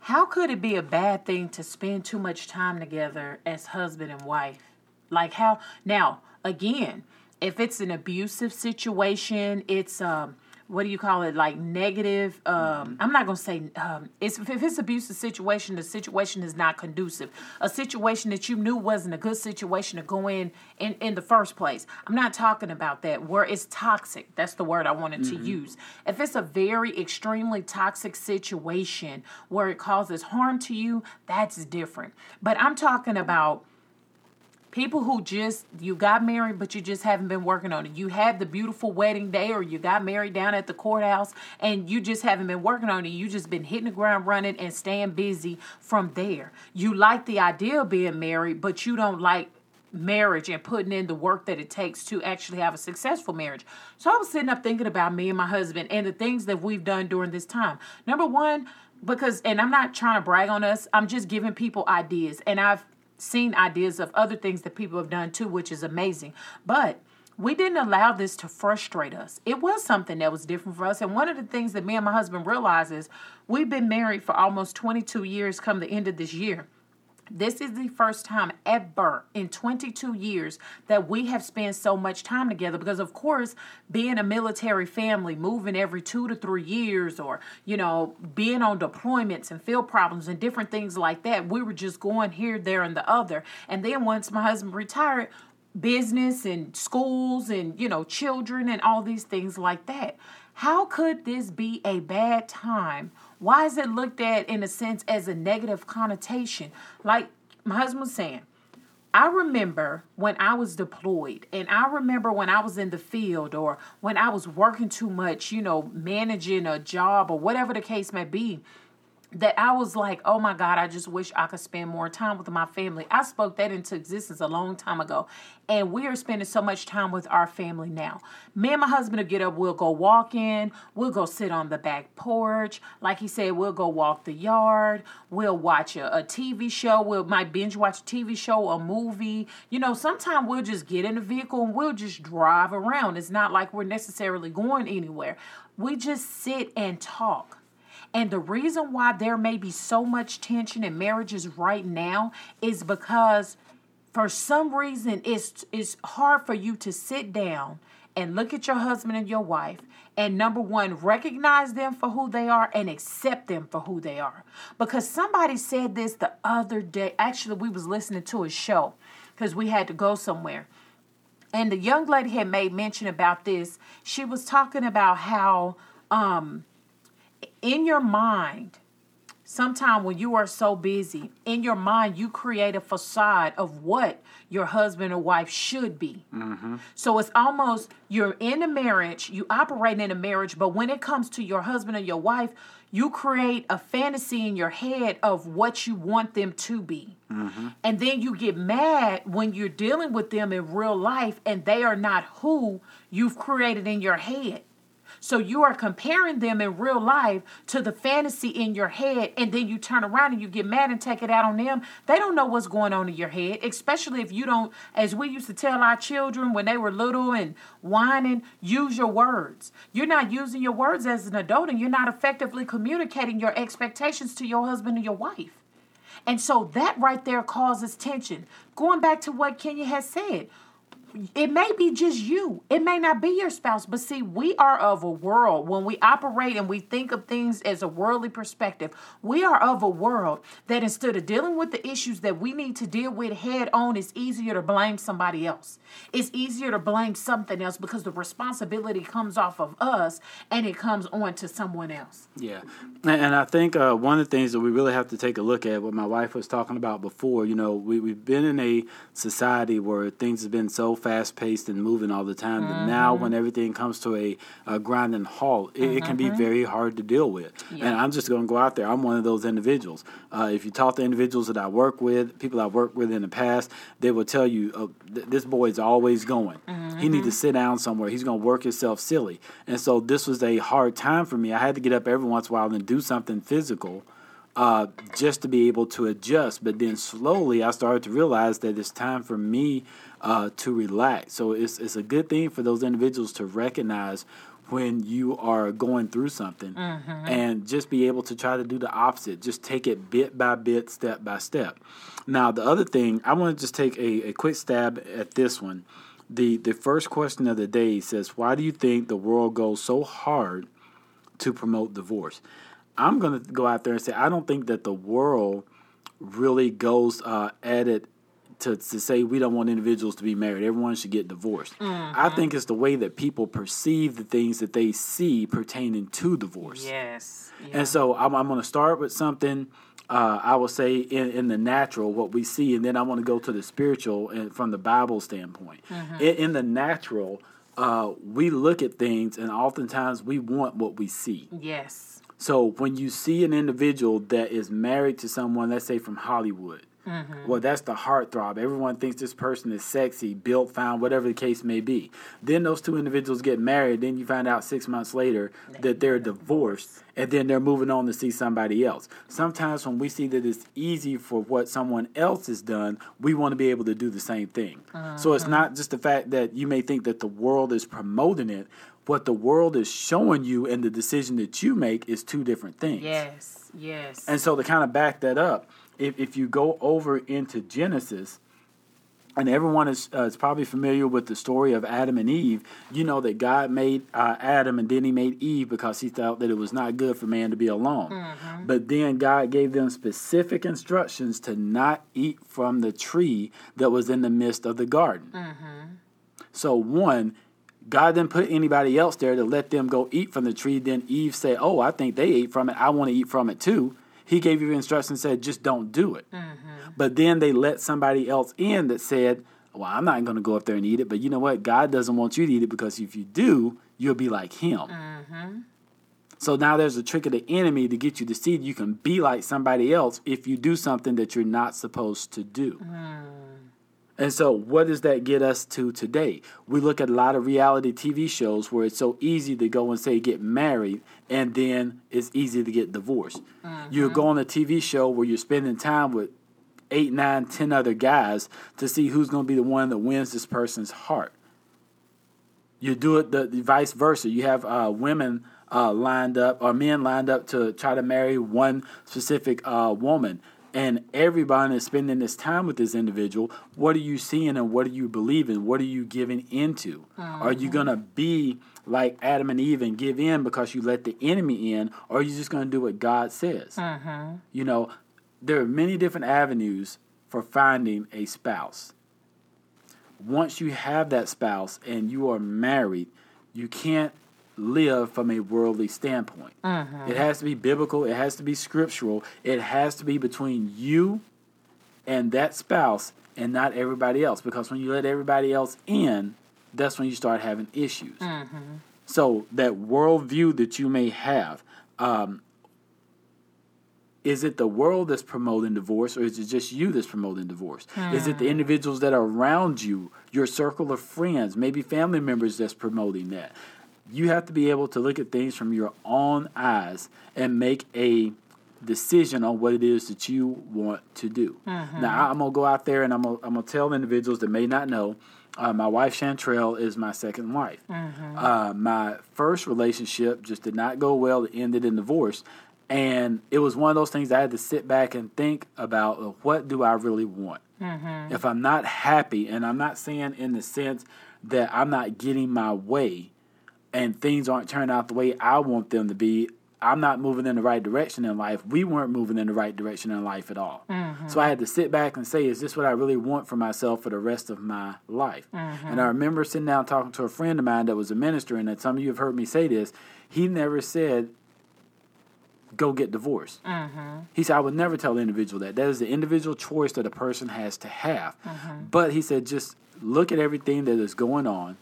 [0.00, 4.10] How could it be a bad thing to spend too much time together as husband
[4.10, 4.62] and wife?
[5.10, 7.04] Like, how, now, again,
[7.40, 10.36] if it's an abusive situation, it's, um,
[10.70, 12.94] what do you call it like negative um, mm-hmm.
[13.00, 16.76] i'm not going to say um, it's, if it's abusive situation the situation is not
[16.76, 17.30] conducive.
[17.60, 21.22] A situation that you knew wasn't a good situation to go in in, in the
[21.22, 21.86] first place.
[22.06, 24.34] I'm not talking about that where it's toxic.
[24.34, 25.42] That's the word i wanted mm-hmm.
[25.42, 25.76] to use.
[26.06, 32.14] If it's a very extremely toxic situation where it causes harm to you that's different.
[32.42, 33.64] But i'm talking about
[34.70, 38.08] people who just you got married but you just haven't been working on it you
[38.08, 42.00] had the beautiful wedding day or you got married down at the courthouse and you
[42.00, 45.10] just haven't been working on it you just been hitting the ground running and staying
[45.10, 49.48] busy from there you like the idea of being married but you don't like
[49.92, 53.66] marriage and putting in the work that it takes to actually have a successful marriage.
[53.98, 56.62] So I was sitting up thinking about me and my husband and the things that
[56.62, 57.78] we've done during this time.
[58.06, 58.68] Number one,
[59.04, 62.40] because and I'm not trying to brag on us, I'm just giving people ideas.
[62.46, 62.84] And I've
[63.20, 66.32] seen ideas of other things that people have done too, which is amazing.
[66.64, 67.00] But
[67.38, 69.40] we didn't allow this to frustrate us.
[69.46, 71.00] It was something that was different for us.
[71.00, 73.08] And one of the things that me and my husband realized is
[73.48, 76.66] we've been married for almost 22 years come the end of this year.
[77.32, 82.24] This is the first time ever in 22 years that we have spent so much
[82.24, 83.54] time together because, of course,
[83.88, 88.80] being a military family, moving every two to three years, or, you know, being on
[88.80, 92.82] deployments and field problems and different things like that, we were just going here, there,
[92.82, 93.44] and the other.
[93.68, 95.28] And then once my husband retired,
[95.78, 100.16] business and schools and, you know, children and all these things like that.
[100.54, 105.02] How could this be a bad time why is it looked at in a sense
[105.08, 106.70] as a negative connotation?
[107.02, 107.28] Like
[107.64, 108.42] my husband was saying,
[109.12, 113.56] I remember when I was deployed, and I remember when I was in the field
[113.56, 117.80] or when I was working too much, you know, managing a job or whatever the
[117.80, 118.60] case may be
[119.32, 122.36] that I was like, oh my God, I just wish I could spend more time
[122.38, 123.06] with my family.
[123.10, 125.28] I spoke that into existence a long time ago.
[125.68, 128.20] And we are spending so much time with our family now.
[128.56, 131.78] Me and my husband will get up, we'll go walking, we'll go sit on the
[131.78, 132.82] back porch.
[133.00, 137.24] Like he said, we'll go walk the yard, we'll watch a, a TV show, we'll
[137.24, 139.46] might binge watch a TV show, a movie.
[139.68, 143.16] You know, sometimes we'll just get in the vehicle and we'll just drive around.
[143.16, 145.36] It's not like we're necessarily going anywhere.
[145.78, 147.59] We just sit and talk
[148.12, 152.82] and the reason why there may be so much tension in marriages right now is
[152.82, 153.56] because
[154.12, 157.78] for some reason it's it's hard for you to sit down
[158.16, 159.78] and look at your husband and your wife
[160.16, 164.18] and number one recognize them for who they are and accept them for who they
[164.18, 164.44] are.
[164.76, 167.14] Because somebody said this the other day.
[167.18, 168.94] Actually we was listening to a show
[169.34, 170.66] because we had to go somewhere.
[171.52, 173.78] And the young lady had made mention about this.
[174.02, 175.76] She was talking about how
[176.10, 176.64] um
[177.62, 178.78] in your mind,
[179.44, 184.22] sometime when you are so busy, in your mind, you create a facade of what
[184.48, 186.24] your husband or wife should be.
[186.34, 186.76] Mm-hmm.
[186.94, 191.00] So it's almost you're in a marriage, you operate in a marriage, but when it
[191.00, 192.50] comes to your husband or your wife,
[192.92, 197.16] you create a fantasy in your head of what you want them to be.
[197.30, 197.68] Mm-hmm.
[197.84, 201.84] And then you get mad when you're dealing with them in real life and they
[201.84, 204.62] are not who you've created in your head.
[205.20, 209.52] So you are comparing them in real life to the fantasy in your head, and
[209.52, 211.82] then you turn around and you get mad and take it out on them.
[212.06, 215.28] They don't know what's going on in your head, especially if you don't, as we
[215.28, 219.72] used to tell our children when they were little and whining, use your words.
[219.92, 224.34] You're not using your words as an adult, and you're not effectively communicating your expectations
[224.36, 225.52] to your husband or your wife.
[226.26, 228.46] And so that right there causes tension.
[228.74, 230.48] Going back to what Kenya has said,
[231.34, 232.62] it may be just you.
[232.70, 233.86] It may not be your spouse.
[233.86, 235.68] But see, we are of a world.
[235.68, 238.90] When we operate and we think of things as a worldly perspective,
[239.22, 242.76] we are of a world that instead of dealing with the issues that we need
[242.76, 245.78] to deal with head on, it's easier to blame somebody else.
[246.12, 250.20] It's easier to blame something else because the responsibility comes off of us
[250.50, 252.28] and it comes on to someone else.
[252.36, 252.60] Yeah.
[253.04, 255.42] And I think uh, one of the things that we really have to take a
[255.42, 258.60] look at, what my wife was talking about before, you know, we, we've been in
[258.60, 262.62] a society where things have been so fast paced and moving all the time.
[262.62, 262.86] Mm-hmm.
[262.86, 264.36] now, when everything comes to a,
[264.66, 265.98] a grinding halt, it, mm-hmm.
[265.98, 266.36] it, can be mm-hmm.
[266.36, 267.52] very hard to deal with.
[267.70, 267.86] Yeah.
[267.86, 268.86] And I'm just going to go out there.
[268.86, 270.04] I'm one of those individuals.
[270.32, 273.22] Uh, if you talk to individuals that I work with, people I've worked with in
[273.22, 276.58] the past, they will tell you, oh, th- this boy is always going.
[276.68, 276.98] Mm-hmm.
[276.98, 278.08] He needs to sit down somewhere.
[278.08, 279.40] He's going to work himself silly.
[279.66, 281.52] And so this was a hard time for me.
[281.52, 284.04] I had to get up every once in a while and do something physical.
[284.56, 286.62] Uh, just to be able to adjust.
[286.62, 289.84] But then slowly I started to realize that it's time for me
[290.20, 291.34] uh, to relax.
[291.34, 294.24] So it's it's a good thing for those individuals to recognize
[294.70, 297.26] when you are going through something mm-hmm.
[297.26, 300.54] and just be able to try to do the opposite just take it bit by
[300.54, 301.78] bit step by step
[302.26, 305.60] now the other thing i want to just take a, a quick stab at this
[305.60, 305.84] one
[306.28, 309.82] the the first question of the day says why do you think the world goes
[309.82, 310.66] so hard
[311.38, 312.40] to promote divorce
[312.96, 315.64] i'm going to go out there and say i don't think that the world
[316.20, 318.04] really goes uh, at it
[318.60, 320.64] to, to say we don't want individuals to be married.
[320.64, 321.78] Everyone should get divorced.
[321.78, 322.18] Mm-hmm.
[322.18, 326.36] I think it's the way that people perceive the things that they see pertaining to
[326.36, 326.84] divorce.
[326.84, 327.52] Yes.
[327.66, 327.78] Yeah.
[327.78, 329.66] And so I'm, I'm going to start with something.
[330.08, 333.20] Uh, I will say in, in the natural what we see, and then I want
[333.20, 335.84] to go to the spiritual and from the Bible standpoint.
[335.88, 336.14] Mm-hmm.
[336.16, 337.40] In, in, the natural,
[337.76, 341.48] uh, we look at things, and oftentimes we want what we see.
[341.52, 342.22] Yes.
[342.38, 346.86] So when you see an individual that is married to someone, let's say from Hollywood,
[347.46, 348.58] Well, that's the heartthrob.
[348.58, 352.10] Everyone thinks this person is sexy, built, fine, whatever the case may be.
[352.42, 354.00] Then those two individuals get married.
[354.00, 358.06] Then you find out six months later that they're divorced, and then they're moving on
[358.06, 359.08] to see somebody else.
[359.28, 363.52] Sometimes when we see that it's easy for what someone else has done, we want
[363.52, 364.80] to be able to do the same thing.
[365.16, 368.50] So it's not just the fact that you may think that the world is promoting
[368.50, 368.66] it.
[369.06, 372.78] What the world is showing you and the decision that you make is two different
[372.78, 373.02] things.
[373.02, 374.28] Yes, yes.
[374.28, 375.68] And so to kind of back that up,
[376.00, 378.40] if, if you go over into Genesis,
[379.36, 383.04] and everyone is, uh, is probably familiar with the story of Adam and Eve, you
[383.04, 386.50] know that God made uh, Adam and then he made Eve because he thought that
[386.50, 388.10] it was not good for man to be alone.
[388.66, 394.10] But then God gave them specific instructions to not eat from the tree that was
[394.10, 395.30] in the midst of the garden.
[396.52, 397.36] So, one,
[397.88, 400.80] God didn't put anybody else there to let them go eat from the tree.
[400.80, 402.76] Then Eve said, Oh, I think they ate from it.
[402.80, 403.96] I want to eat from it too.
[404.30, 406.24] He gave you instructions and said, Just don't do it.
[406.30, 406.92] Mm-hmm.
[406.96, 410.54] But then they let somebody else in that said, Well, I'm not going to go
[410.54, 411.08] up there and eat it.
[411.08, 411.64] But you know what?
[411.64, 414.78] God doesn't want you to eat it because if you do, you'll be like Him.
[414.78, 415.58] Mm-hmm.
[416.38, 418.92] So now there's a trick of the enemy to get you to see you can
[418.94, 422.78] be like somebody else if you do something that you're not supposed to do.
[422.78, 423.69] Mm.
[424.20, 426.42] And so, what does that get us to today?
[426.68, 429.90] We look at a lot of reality TV shows where it's so easy to go
[429.90, 431.00] and say get married,
[431.30, 433.42] and then it's easy to get divorced.
[433.90, 436.28] You go on a TV show where you're spending time with
[436.90, 440.32] eight, nine, ten other guys to see who's going to be the one that wins
[440.32, 441.32] this person's heart.
[442.78, 444.28] You do it the, the vice versa.
[444.28, 448.36] You have uh, women uh, lined up or men lined up to try to marry
[448.36, 450.42] one specific uh, woman.
[450.72, 453.50] And everybody is spending this time with this individual.
[453.74, 455.66] What are you seeing and what are you believing?
[455.66, 457.06] What are you giving into?
[457.18, 457.70] Are you mm-hmm.
[457.70, 461.72] going to be like Adam and Eve and give in because you let the enemy
[461.72, 461.90] in?
[462.08, 463.76] Or are you just going to do what God says?
[463.76, 464.36] Mm-hmm.
[464.52, 464.90] You know,
[465.42, 466.98] there are many different avenues
[467.28, 468.92] for finding a spouse
[470.24, 473.08] once you have that spouse and you are married,
[473.52, 474.12] you can't
[474.60, 476.54] live from a worldly standpoint.
[476.62, 477.10] Mm-hmm.
[477.10, 480.74] It has to be biblical, it has to be scriptural, it has to be between
[480.76, 481.20] you
[482.06, 484.40] and that spouse and not everybody else.
[484.40, 486.34] Because when you let everybody else in,
[486.74, 488.18] that's when you start having issues.
[488.18, 488.76] Mm-hmm.
[489.06, 491.64] So, that worldview that you may have,
[491.98, 492.42] um,
[494.22, 497.86] is it the world that's promoting divorce or is it just you that's promoting divorce?
[498.12, 498.50] Is it the hmm.
[498.50, 503.52] individuals that are around you, your circle of friends, maybe family members that's promoting that?
[504.12, 507.86] You have to be able to look at things from your own eyes and make
[507.94, 508.32] a
[508.84, 511.56] decision on what it is that you want to do.
[512.00, 514.38] Now, I'm going to go out there and I'm going to, I'm to tell individuals
[514.40, 515.16] that may not know.
[515.58, 517.80] Uh, my wife Chantrell is my second wife.
[518.38, 521.44] Uh, my first relationship just did not go well.
[521.44, 522.42] It ended in divorce.
[522.88, 526.18] And it was one of those things I had to sit back and think about
[526.18, 527.60] uh, what do I really want?
[528.32, 531.04] If I'm not happy, and I'm not saying in the sense
[531.44, 533.30] that I'm not getting my way
[533.92, 536.48] and things aren't turning out the way I want them to be,
[536.82, 538.64] I'm not moving in the right direction in life.
[538.64, 540.84] We weren't moving in the right direction in life at all.
[540.88, 541.28] Mm-hmm.
[541.28, 543.56] So I had to sit back and say, is this what I really want for
[543.56, 545.46] myself for the rest of my life?
[545.52, 546.00] And I mm-hmm.
[546.00, 548.80] remember sitting down talking to a friend of mine that was a minister, and that
[548.80, 549.92] some of you have heard me say this.
[550.26, 551.28] He never said,
[552.76, 553.62] go get divorced.
[553.64, 554.20] Mm-hmm.
[554.32, 555.76] He said, I would never tell the individual that.
[555.76, 558.36] That is the individual choice that a person has to have.
[558.90, 561.76] But he said, just look at everything that is going on,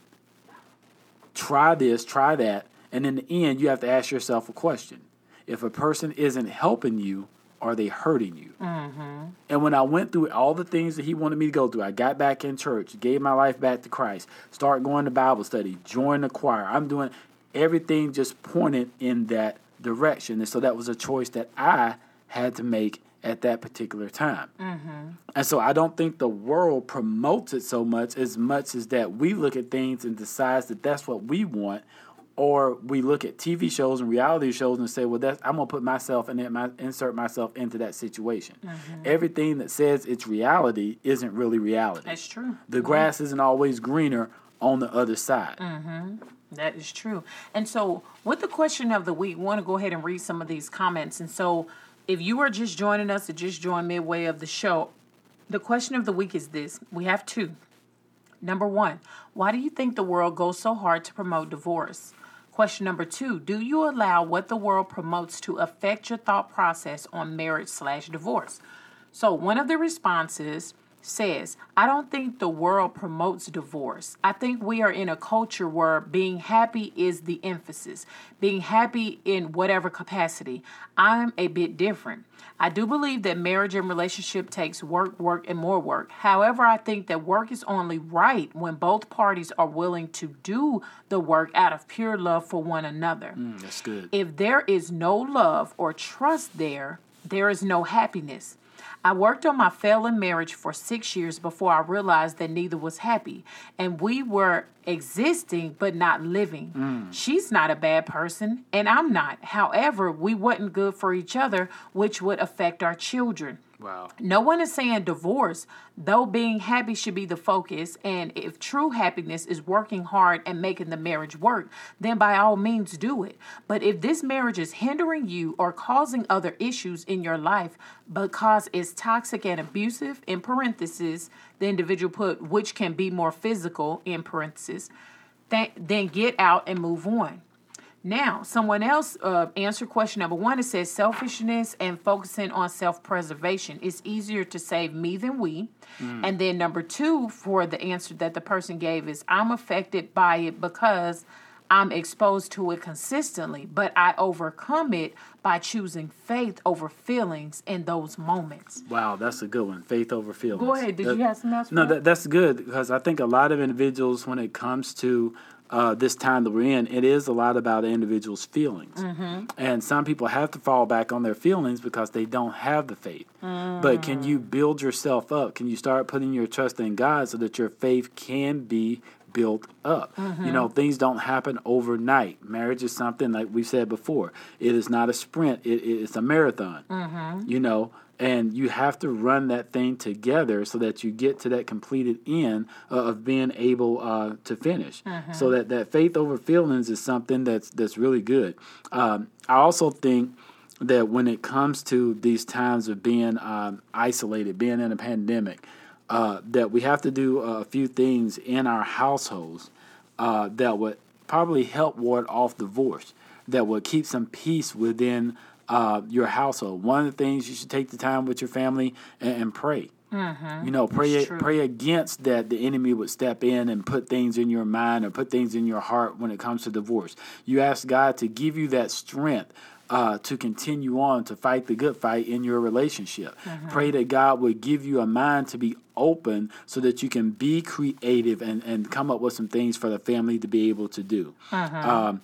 [1.38, 5.00] try this, try that, and in the end, you have to ask yourself a question.
[5.46, 7.28] If a person isn't helping you,
[7.62, 8.52] are they hurting you?
[8.60, 9.24] Mm-hmm.
[9.48, 11.82] And when I went through all the things that he wanted me to go through,
[11.82, 15.44] I got back in church, gave my life back to Christ, start going to Bible
[15.44, 16.64] study, join the choir.
[16.64, 17.10] I'm doing
[17.54, 20.40] everything just pointed in that direction.
[20.40, 21.94] And so that was a choice that I
[22.28, 24.48] had to make at that particular time.
[24.58, 25.10] Mm-hmm.
[25.36, 29.16] And so I don't think the world promotes it so much as much as that
[29.16, 31.84] we look at things and decides that that's what we want.
[32.36, 35.66] Or we look at TV shows and reality shows and say, "Well, that's I'm gonna
[35.66, 39.02] put myself and my, insert myself into that situation." Mm-hmm.
[39.04, 42.04] Everything that says it's reality isn't really reality.
[42.06, 42.56] That's true.
[42.68, 42.86] The mm-hmm.
[42.86, 45.58] grass isn't always greener on the other side.
[46.52, 47.24] That is true.
[47.52, 50.20] And so, with the question of the week, we want to go ahead and read
[50.20, 51.20] some of these comments.
[51.20, 51.66] And so,
[52.08, 54.88] if you are just joining us or just joined midway of the show,
[55.50, 57.54] the question of the week is this we have two.
[58.40, 59.00] Number one,
[59.34, 62.14] why do you think the world goes so hard to promote divorce?
[62.50, 67.06] Question number two, do you allow what the world promotes to affect your thought process
[67.12, 68.58] on marriage slash divorce?
[69.12, 74.16] So, one of the responses says, I don't think the world promotes divorce.
[74.22, 78.06] I think we are in a culture where being happy is the emphasis,
[78.40, 80.62] being happy in whatever capacity.
[80.96, 82.24] I'm a bit different.
[82.60, 86.10] I do believe that marriage and relationship takes work, work, and more work.
[86.10, 90.82] However, I think that work is only right when both parties are willing to do
[91.08, 93.34] the work out of pure love for one another.
[93.36, 94.08] Mm, that's good.
[94.10, 98.56] If there is no love or trust there, there is no happiness.
[99.04, 102.98] I worked on my failing marriage for six years before I realized that neither was
[102.98, 103.44] happy.
[103.78, 106.72] And we were existing but not living.
[106.76, 107.12] Mm.
[107.12, 109.38] She's not a bad person, and I'm not.
[109.42, 113.58] However, we wasn't good for each other, which would affect our children.
[113.80, 114.08] Wow.
[114.18, 115.64] No one is saying divorce,
[115.96, 117.96] though being happy should be the focus.
[118.02, 121.70] And if true happiness is working hard and making the marriage work,
[122.00, 123.36] then by all means do it.
[123.68, 127.78] But if this marriage is hindering you or causing other issues in your life
[128.12, 134.02] because it's toxic and abusive, in parentheses, the individual put, which can be more physical,
[134.04, 134.90] in parentheses,
[135.50, 137.42] then get out and move on.
[138.04, 140.58] Now, someone else uh, answered question number one.
[140.58, 143.78] It says selfishness and focusing on self preservation.
[143.82, 145.68] It's easier to save me than we.
[145.98, 146.20] Mm.
[146.24, 150.36] And then number two, for the answer that the person gave, is I'm affected by
[150.36, 151.24] it because
[151.70, 157.84] I'm exposed to it consistently, but I overcome it by choosing faith over feelings in
[157.84, 158.82] those moments.
[158.88, 159.82] Wow, that's a good one.
[159.82, 160.60] Faith over feelings.
[160.60, 160.96] Go ahead.
[160.96, 161.70] Did that, you have some else?
[161.70, 165.36] No, that, that's good because I think a lot of individuals, when it comes to
[165.70, 169.00] uh, this time that we're in, it is a lot about an individual's feelings.
[169.00, 169.46] Mm-hmm.
[169.56, 172.96] And some people have to fall back on their feelings because they don't have the
[172.96, 173.26] faith.
[173.42, 173.82] Mm.
[173.82, 175.54] But can you build yourself up?
[175.54, 179.00] Can you start putting your trust in God so that your faith can be
[179.32, 180.16] built up.
[180.16, 180.46] Mm-hmm.
[180.46, 182.42] You know, things don't happen overnight.
[182.42, 184.32] Marriage is something like we've said before.
[184.58, 185.64] It is not a sprint.
[185.64, 186.84] It, it's a marathon.
[186.88, 187.48] Mm-hmm.
[187.48, 191.48] You know, and you have to run that thing together so that you get to
[191.50, 195.02] that completed end uh, of being able uh, to finish.
[195.04, 195.32] Mm-hmm.
[195.32, 198.56] So that that faith over feelings is something that's that's really good.
[198.90, 200.36] Um, I also think
[200.80, 205.66] that when it comes to these times of being um, isolated, being in a pandemic,
[206.10, 209.70] uh, that we have to do a few things in our households
[210.18, 213.12] uh, that would probably help ward off divorce,
[213.46, 215.36] that would keep some peace within
[215.68, 216.82] uh, your household.
[216.82, 219.90] One of the things you should take the time with your family and, and pray.
[220.12, 220.64] Mm-hmm.
[220.64, 224.48] You know, pray pray against that the enemy would step in and put things in
[224.48, 227.14] your mind or put things in your heart when it comes to divorce.
[227.44, 229.52] You ask God to give you that strength
[229.90, 233.36] uh, to continue on to fight the good fight in your relationship.
[233.44, 233.68] Mm-hmm.
[233.68, 237.30] Pray that God would give you a mind to be open so that you can
[237.30, 240.88] be creative and, and come up with some things for the family to be able
[240.88, 241.34] to do.
[241.50, 241.76] Mm-hmm.
[241.76, 242.22] Um,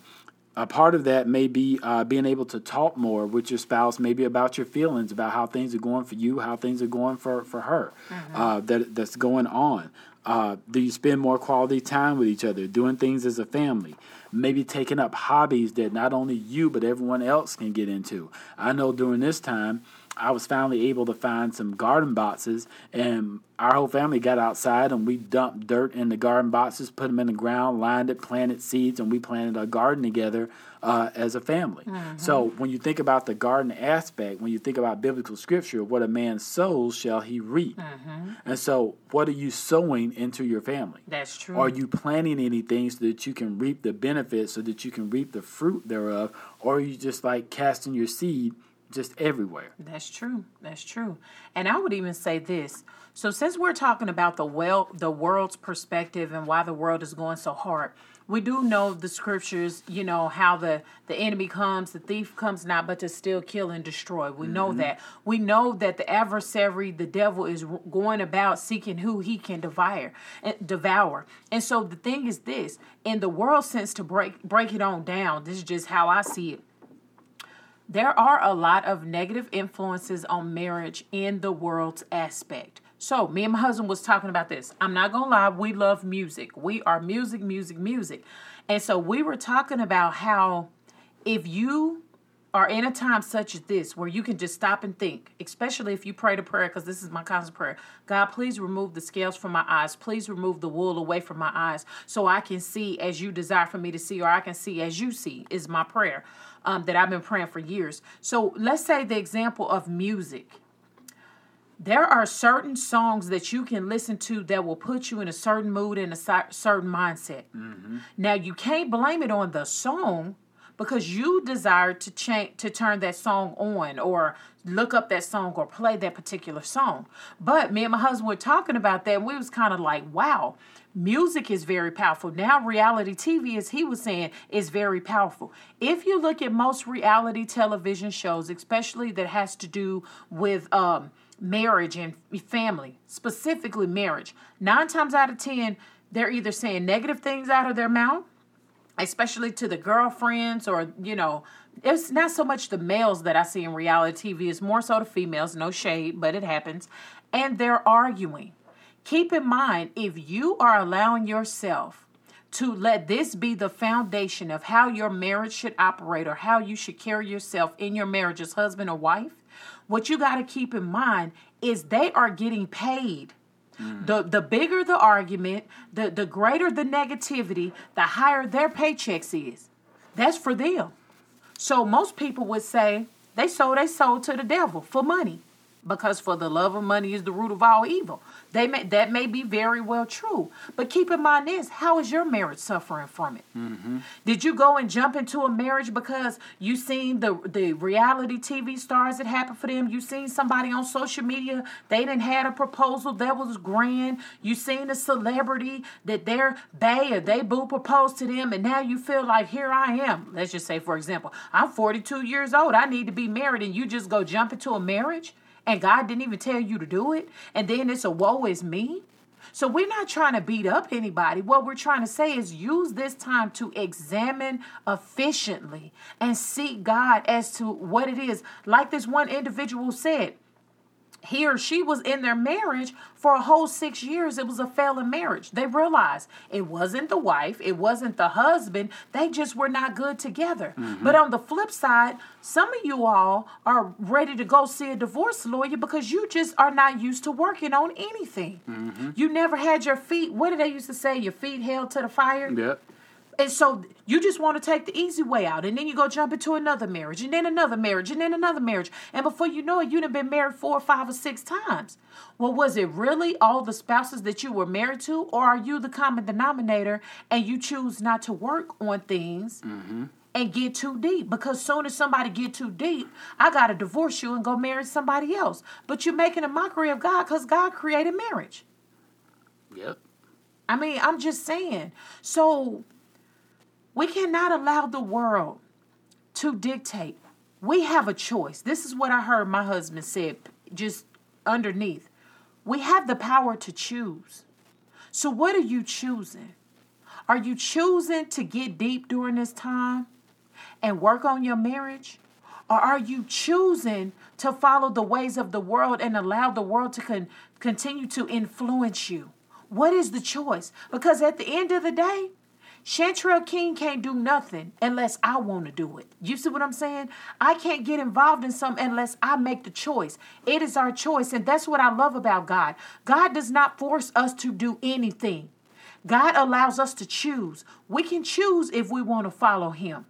[0.57, 3.99] a part of that may be uh, being able to talk more with your spouse,
[3.99, 7.17] maybe about your feelings, about how things are going for you, how things are going
[7.17, 8.35] for, for her, mm-hmm.
[8.35, 9.91] uh, that, that's going on.
[10.25, 13.95] Uh, do you spend more quality time with each other, doing things as a family?
[14.31, 18.31] Maybe taking up hobbies that not only you, but everyone else can get into.
[18.57, 19.83] I know during this time,
[20.17, 24.91] I was finally able to find some garden boxes, and our whole family got outside
[24.91, 28.21] and we dumped dirt in the garden boxes, put them in the ground, lined it,
[28.21, 30.49] planted seeds, and we planted a garden together
[30.83, 31.85] uh, as a family.
[31.85, 32.17] Mm-hmm.
[32.17, 36.01] So when you think about the garden aspect, when you think about biblical scripture, what
[36.01, 37.77] a man sows shall he reap.
[37.77, 38.31] Mm-hmm.
[38.45, 41.01] And so, what are you sowing into your family?
[41.07, 41.57] That's true.
[41.57, 45.09] Are you planting anything so that you can reap the benefits, so that you can
[45.09, 48.53] reap the fruit thereof, or are you just like casting your seed?
[48.95, 49.71] Just everywhere.
[49.77, 50.45] That's true.
[50.61, 51.17] That's true.
[51.53, 52.83] And I would even say this.
[53.13, 57.13] So since we're talking about the well the world's perspective and why the world is
[57.13, 57.91] going so hard,
[58.27, 62.65] we do know the scriptures, you know, how the the enemy comes, the thief comes
[62.65, 64.31] not but to steal, kill and destroy.
[64.31, 64.53] We mm-hmm.
[64.53, 64.99] know that.
[65.23, 70.11] We know that the adversary, the devil is going about seeking who he can devour
[70.41, 71.25] and devour.
[71.51, 75.03] And so the thing is this, in the world sense to break break it on
[75.03, 76.63] down, this is just how I see it
[77.87, 82.81] there are a lot of negative influences on marriage in the world's aspect.
[82.97, 84.73] So, me and my husband was talking about this.
[84.81, 86.57] I'm not going to lie, we love music.
[86.57, 88.23] We are music, music, music.
[88.67, 90.69] And so we were talking about how
[91.23, 92.03] if you
[92.55, 95.93] are in a time such as this where you can just stop and think, especially
[95.93, 97.75] if you pray to prayer, because this is my constant prayer
[98.05, 99.95] God, please remove the scales from my eyes.
[99.95, 103.65] Please remove the wool away from my eyes so I can see as you desire
[103.65, 106.23] for me to see, or I can see as you see, is my prayer
[106.65, 108.01] um, that I've been praying for years.
[108.21, 110.49] So let's say the example of music.
[111.79, 115.33] There are certain songs that you can listen to that will put you in a
[115.33, 117.43] certain mood and a certain mindset.
[117.55, 117.97] Mm-hmm.
[118.17, 120.35] Now, you can't blame it on the song
[120.77, 125.53] because you desired to change to turn that song on or look up that song
[125.55, 127.05] or play that particular song.
[127.39, 130.03] But me and my husband were talking about that and we was kind of like,
[130.11, 130.55] wow,
[130.93, 132.31] music is very powerful.
[132.31, 135.53] Now reality TV, as he was saying, is very powerful.
[135.79, 141.11] If you look at most reality television shows, especially that has to do with um,
[141.39, 142.13] marriage and
[142.47, 145.77] family, specifically marriage, nine times out of ten,
[146.11, 148.23] they're either saying negative things out of their mouth,
[148.97, 151.43] especially to the girlfriends or, you know,
[151.83, 154.99] it's not so much the males that I see in reality TV, it's more so
[154.99, 156.87] the females, no shade, but it happens.
[157.33, 158.53] And they're arguing.
[159.03, 162.07] Keep in mind, if you are allowing yourself
[162.51, 166.75] to let this be the foundation of how your marriage should operate or how you
[166.75, 169.33] should carry yourself in your marriage as husband or wife,
[169.87, 173.33] what you got to keep in mind is they are getting paid.
[173.79, 174.05] Mm.
[174.05, 179.69] The the bigger the argument, the the greater the negativity, the higher their paychecks is.
[180.15, 180.93] That's for them.
[181.57, 185.39] So most people would say they sold they sold to the devil for money
[185.87, 188.21] because for the love of money is the root of all evil.
[188.51, 192.11] They may, that may be very well true, but keep in mind this: how is
[192.11, 193.45] your marriage suffering from it?
[193.55, 193.99] Mm-hmm.
[194.25, 198.77] Did you go and jump into a marriage because you seen the the reality TV
[198.77, 199.89] stars that happened for them?
[199.89, 204.19] You seen somebody on social media they didn't had a proposal that was grand.
[204.41, 208.79] You seen a celebrity that their bae or they boo proposed to them, and now
[208.79, 210.31] you feel like here I am.
[210.33, 212.73] Let's just say, for example, I'm 42 years old.
[212.73, 215.33] I need to be married, and you just go jump into a marriage
[215.65, 218.63] and God didn't even tell you to do it, and then it's a woe is
[218.63, 219.01] me.
[219.51, 221.41] So we're not trying to beat up anybody.
[221.41, 227.23] What we're trying to say is use this time to examine efficiently and seek God
[227.27, 228.43] as to what it is.
[228.65, 230.33] Like this one individual said,
[231.27, 234.37] he or she was in their marriage for a whole six years.
[234.37, 235.51] It was a failing marriage.
[235.51, 238.89] They realized it wasn't the wife, it wasn't the husband.
[239.11, 240.73] They just were not good together.
[240.77, 241.03] Mm-hmm.
[241.03, 244.95] But on the flip side, some of you all are ready to go see a
[244.95, 248.61] divorce lawyer because you just are not used to working on anything.
[248.69, 249.11] Mm-hmm.
[249.15, 251.17] You never had your feet, what did they used to say?
[251.17, 252.49] Your feet held to the fire?
[252.49, 252.81] Yep.
[253.37, 256.07] And so you just want to take the easy way out, and then you go
[256.07, 258.91] jump into another marriage, and then another marriage, and then another marriage.
[259.13, 261.97] And before you know it, you'd have been married four or five or six times.
[262.37, 265.79] Well, was it really all the spouses that you were married to, or are you
[265.79, 269.61] the common denominator and you choose not to work on things?
[269.61, 270.05] Mm-hmm.
[270.33, 273.07] And get too deep because soon as somebody get too deep,
[273.39, 275.63] I gotta divorce you and go marry somebody else.
[275.87, 278.65] But you're making a mockery of God because God created marriage.
[279.73, 279.97] Yep.
[280.67, 281.93] I mean, I'm just saying.
[282.21, 282.83] So
[283.95, 285.59] we cannot allow the world
[286.35, 287.17] to dictate.
[287.61, 288.61] We have a choice.
[288.61, 290.37] This is what I heard my husband said
[290.73, 291.05] just
[291.45, 292.09] underneath.
[292.65, 294.43] We have the power to choose.
[295.11, 296.53] So, what are you choosing?
[297.29, 300.07] Are you choosing to get deep during this time
[300.81, 302.19] and work on your marriage?
[302.69, 306.93] Or are you choosing to follow the ways of the world and allow the world
[306.93, 307.29] to con-
[307.59, 309.31] continue to influence you?
[309.69, 310.71] What is the choice?
[310.91, 312.31] Because at the end of the day,
[312.87, 316.05] Chantrell King can't do nothing unless I want to do it.
[316.21, 317.09] You see what I'm saying?
[317.41, 320.19] I can't get involved in something unless I make the choice.
[320.45, 322.75] It is our choice, and that's what I love about God.
[323.03, 325.49] God does not force us to do anything.
[326.05, 327.65] God allows us to choose.
[327.89, 330.05] We can choose if we want to follow Him.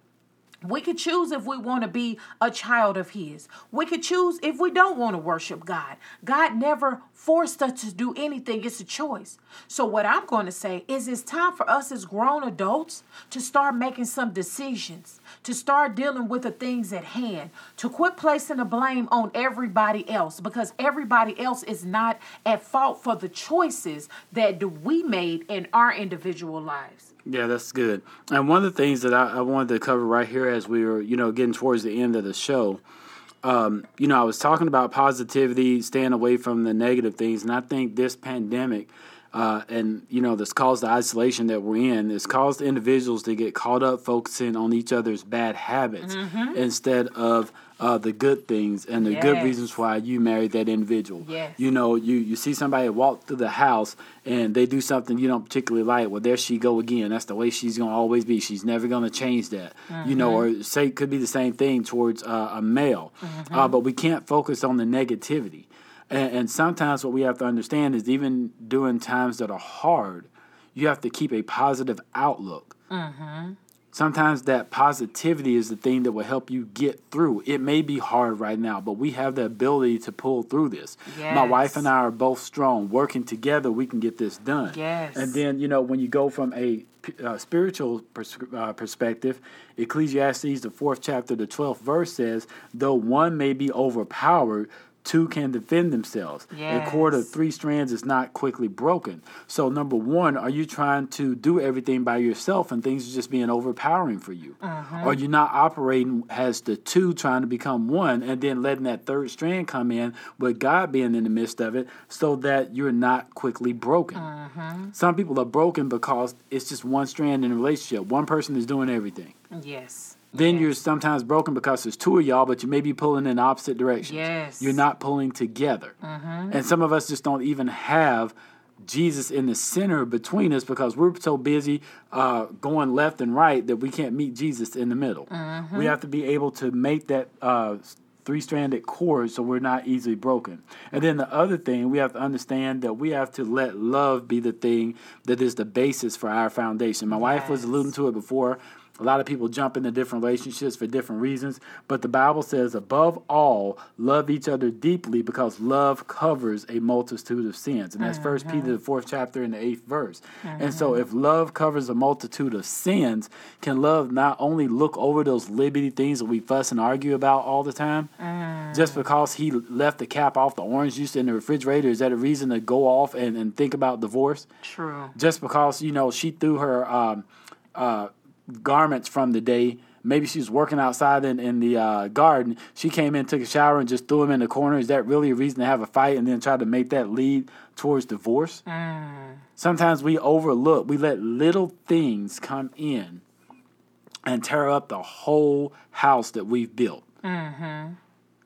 [0.69, 3.47] We could choose if we want to be a child of His.
[3.71, 5.97] We could choose if we don't want to worship God.
[6.23, 9.39] God never forced us to do anything, it's a choice.
[9.67, 13.41] So, what I'm going to say is it's time for us as grown adults to
[13.41, 18.57] start making some decisions, to start dealing with the things at hand, to quit placing
[18.57, 24.07] the blame on everybody else because everybody else is not at fault for the choices
[24.31, 27.14] that we made in our individual lives.
[27.25, 28.01] Yeah, that's good.
[28.29, 30.85] And one of the things that I, I, wanted to cover right here as we
[30.85, 32.79] were, you know, getting towards the end of the show,
[33.43, 37.51] um, you know, I was talking about positivity, staying away from the negative things, and
[37.51, 38.89] I think this pandemic
[39.35, 42.09] uh, and you know this caused the isolation that we're in.
[42.09, 46.55] It's caused individuals to get caught up focusing on each other's bad habits mm-hmm.
[46.55, 49.21] instead of uh, the good things and the yes.
[49.23, 51.25] good reasons why you married that individual.
[51.27, 51.53] Yes.
[51.57, 55.27] You know, you, you see somebody walk through the house and they do something you
[55.27, 56.09] don't particularly like.
[56.09, 57.09] Well, there she go again.
[57.09, 58.39] That's the way she's gonna always be.
[58.39, 59.73] She's never gonna change that.
[59.89, 60.09] Mm-hmm.
[60.09, 60.61] You know, mm-hmm.
[60.61, 63.11] or say could be the same thing towards uh, a male.
[63.21, 63.55] Mm-hmm.
[63.55, 65.65] Uh, but we can't focus on the negativity.
[66.09, 70.27] And, and sometimes what we have to understand is even during times that are hard,
[70.73, 72.77] you have to keep a positive outlook.
[72.89, 73.53] Mm-hmm.
[73.95, 77.41] Sometimes that positivity is the thing that will help you get through.
[77.45, 80.97] It may be hard right now, but we have the ability to pull through this.
[81.17, 81.33] Yes.
[81.33, 82.89] My wife and I are both strong.
[82.89, 84.73] Working together, we can get this done.
[84.75, 85.15] Yes.
[85.15, 86.83] And then, you know, when you go from a
[87.23, 89.39] uh, spiritual pers- uh, perspective,
[89.77, 94.69] Ecclesiastes, the fourth chapter, the 12th verse says, though one may be overpowered,
[95.05, 96.47] two can defend themselves.
[96.59, 99.21] A cord of three strands is not quickly broken.
[99.47, 103.31] So, number one, are you trying to do everything by yourself and things are just
[103.31, 104.57] being overpowering for you?
[104.61, 105.03] Uh-huh.
[105.05, 109.05] Or you're not operating as the two trying to become one and then letting that
[109.05, 112.91] third strand come in with God being in the midst of it so that you're
[112.91, 114.17] not quickly broken.
[114.17, 114.75] Uh-huh.
[114.91, 118.07] Some people are broken because it's just one strand in a relationship.
[118.07, 119.33] One person is doing everything.
[119.61, 120.14] Yes.
[120.37, 120.61] Then yes.
[120.61, 123.77] you're sometimes broken because there's two of y'all, but you may be pulling in opposite
[123.77, 124.11] directions.
[124.11, 124.61] Yes.
[124.61, 125.95] You're not pulling together.
[126.01, 128.33] And some of us just don't even have
[128.85, 131.81] Jesus in the center between us because we're so busy
[132.11, 135.27] uh, going left and right that we can't meet Jesus in the middle.
[135.73, 137.77] We have to be able to make that uh,
[138.25, 140.63] three stranded cord so we're not easily broken.
[140.91, 144.27] And then the other thing, we have to understand that we have to let love
[144.27, 147.07] be the thing that is the basis for our foundation.
[147.07, 148.59] My wife was alluding to it before.
[148.99, 152.75] A lot of people jump into different relationships for different reasons, but the Bible says,
[152.75, 157.93] above all, love each other deeply because love covers a multitude of sins.
[157.93, 160.21] And that's First Peter, the fourth chapter, and the eighth verse.
[160.43, 163.29] And so, if love covers a multitude of sins,
[163.61, 167.43] can love not only look over those liberty things that we fuss and argue about
[167.43, 168.07] all the time?
[168.75, 172.11] Just because he left the cap off the orange juice in the refrigerator, is that
[172.11, 174.47] a reason to go off and, and think about divorce?
[174.61, 175.09] True.
[175.17, 177.23] just because you know she threw her um,
[177.73, 178.07] uh,
[178.63, 179.77] garments from the day.
[180.03, 182.57] Maybe she was working outside in, in the uh, garden.
[182.75, 184.77] She came in, took a shower, and just threw them in the corner.
[184.77, 187.09] Is that really a reason to have a fight and then try to make that
[187.09, 188.61] lead towards divorce?
[189.55, 193.21] Sometimes we overlook, we let little things come in
[194.25, 197.03] and tear up the whole house that we've built.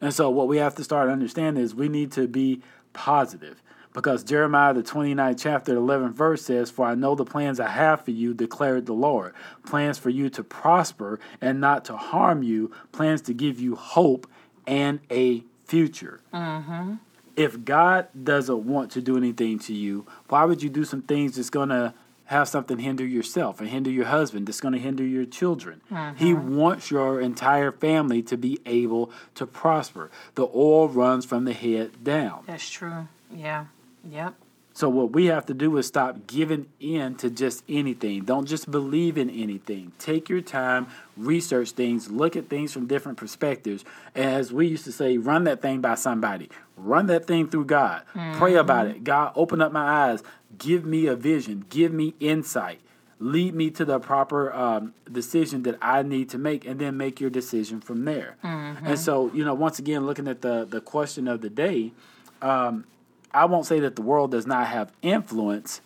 [0.02, 2.62] And so, what we have to start understanding is we need to be
[2.94, 3.62] positive.
[3.94, 8.06] Because Jeremiah, the 29th chapter, 11th verse says, For I know the plans I have
[8.06, 9.34] for you, declared the Lord.
[9.66, 14.30] Plans for you to prosper and not to harm you, plans to give you hope
[14.68, 16.22] and a future.
[16.34, 16.96] Mm-hmm.
[17.36, 21.36] If God doesn't want to do anything to you, why would you do some things
[21.36, 21.94] that's going to
[22.26, 25.82] have something hinder yourself and hinder your husband, that's going to hinder your children?
[26.16, 26.56] He mm-hmm.
[26.56, 30.12] wants your entire family to be able to prosper.
[30.36, 32.44] The oil runs from the head down.
[32.46, 33.08] That's true.
[33.34, 33.66] Yeah.
[34.12, 34.36] Yep.
[34.74, 38.24] So what we have to do is stop giving in to just anything.
[38.24, 39.92] Don't just believe in anything.
[40.00, 40.88] Take your time,
[41.18, 43.84] research things, look at things from different perspectives.
[44.16, 46.50] As we used to say, run that thing by somebody.
[46.78, 48.04] Run that thing through God.
[48.14, 48.56] Pray mm-hmm.
[48.56, 49.04] about it.
[49.04, 50.24] God, open up my eyes.
[50.58, 51.66] Give me a vision.
[51.70, 52.80] Give me insight.
[53.20, 57.20] Lead me to the proper um, decision that I need to make, and then make
[57.20, 58.38] your decision from there.
[58.46, 58.86] Mm-hmm.
[58.86, 61.92] And so, you know, once again, looking at the the question of the day,
[62.42, 62.86] um,
[63.34, 65.82] I won't say that the world does not have influence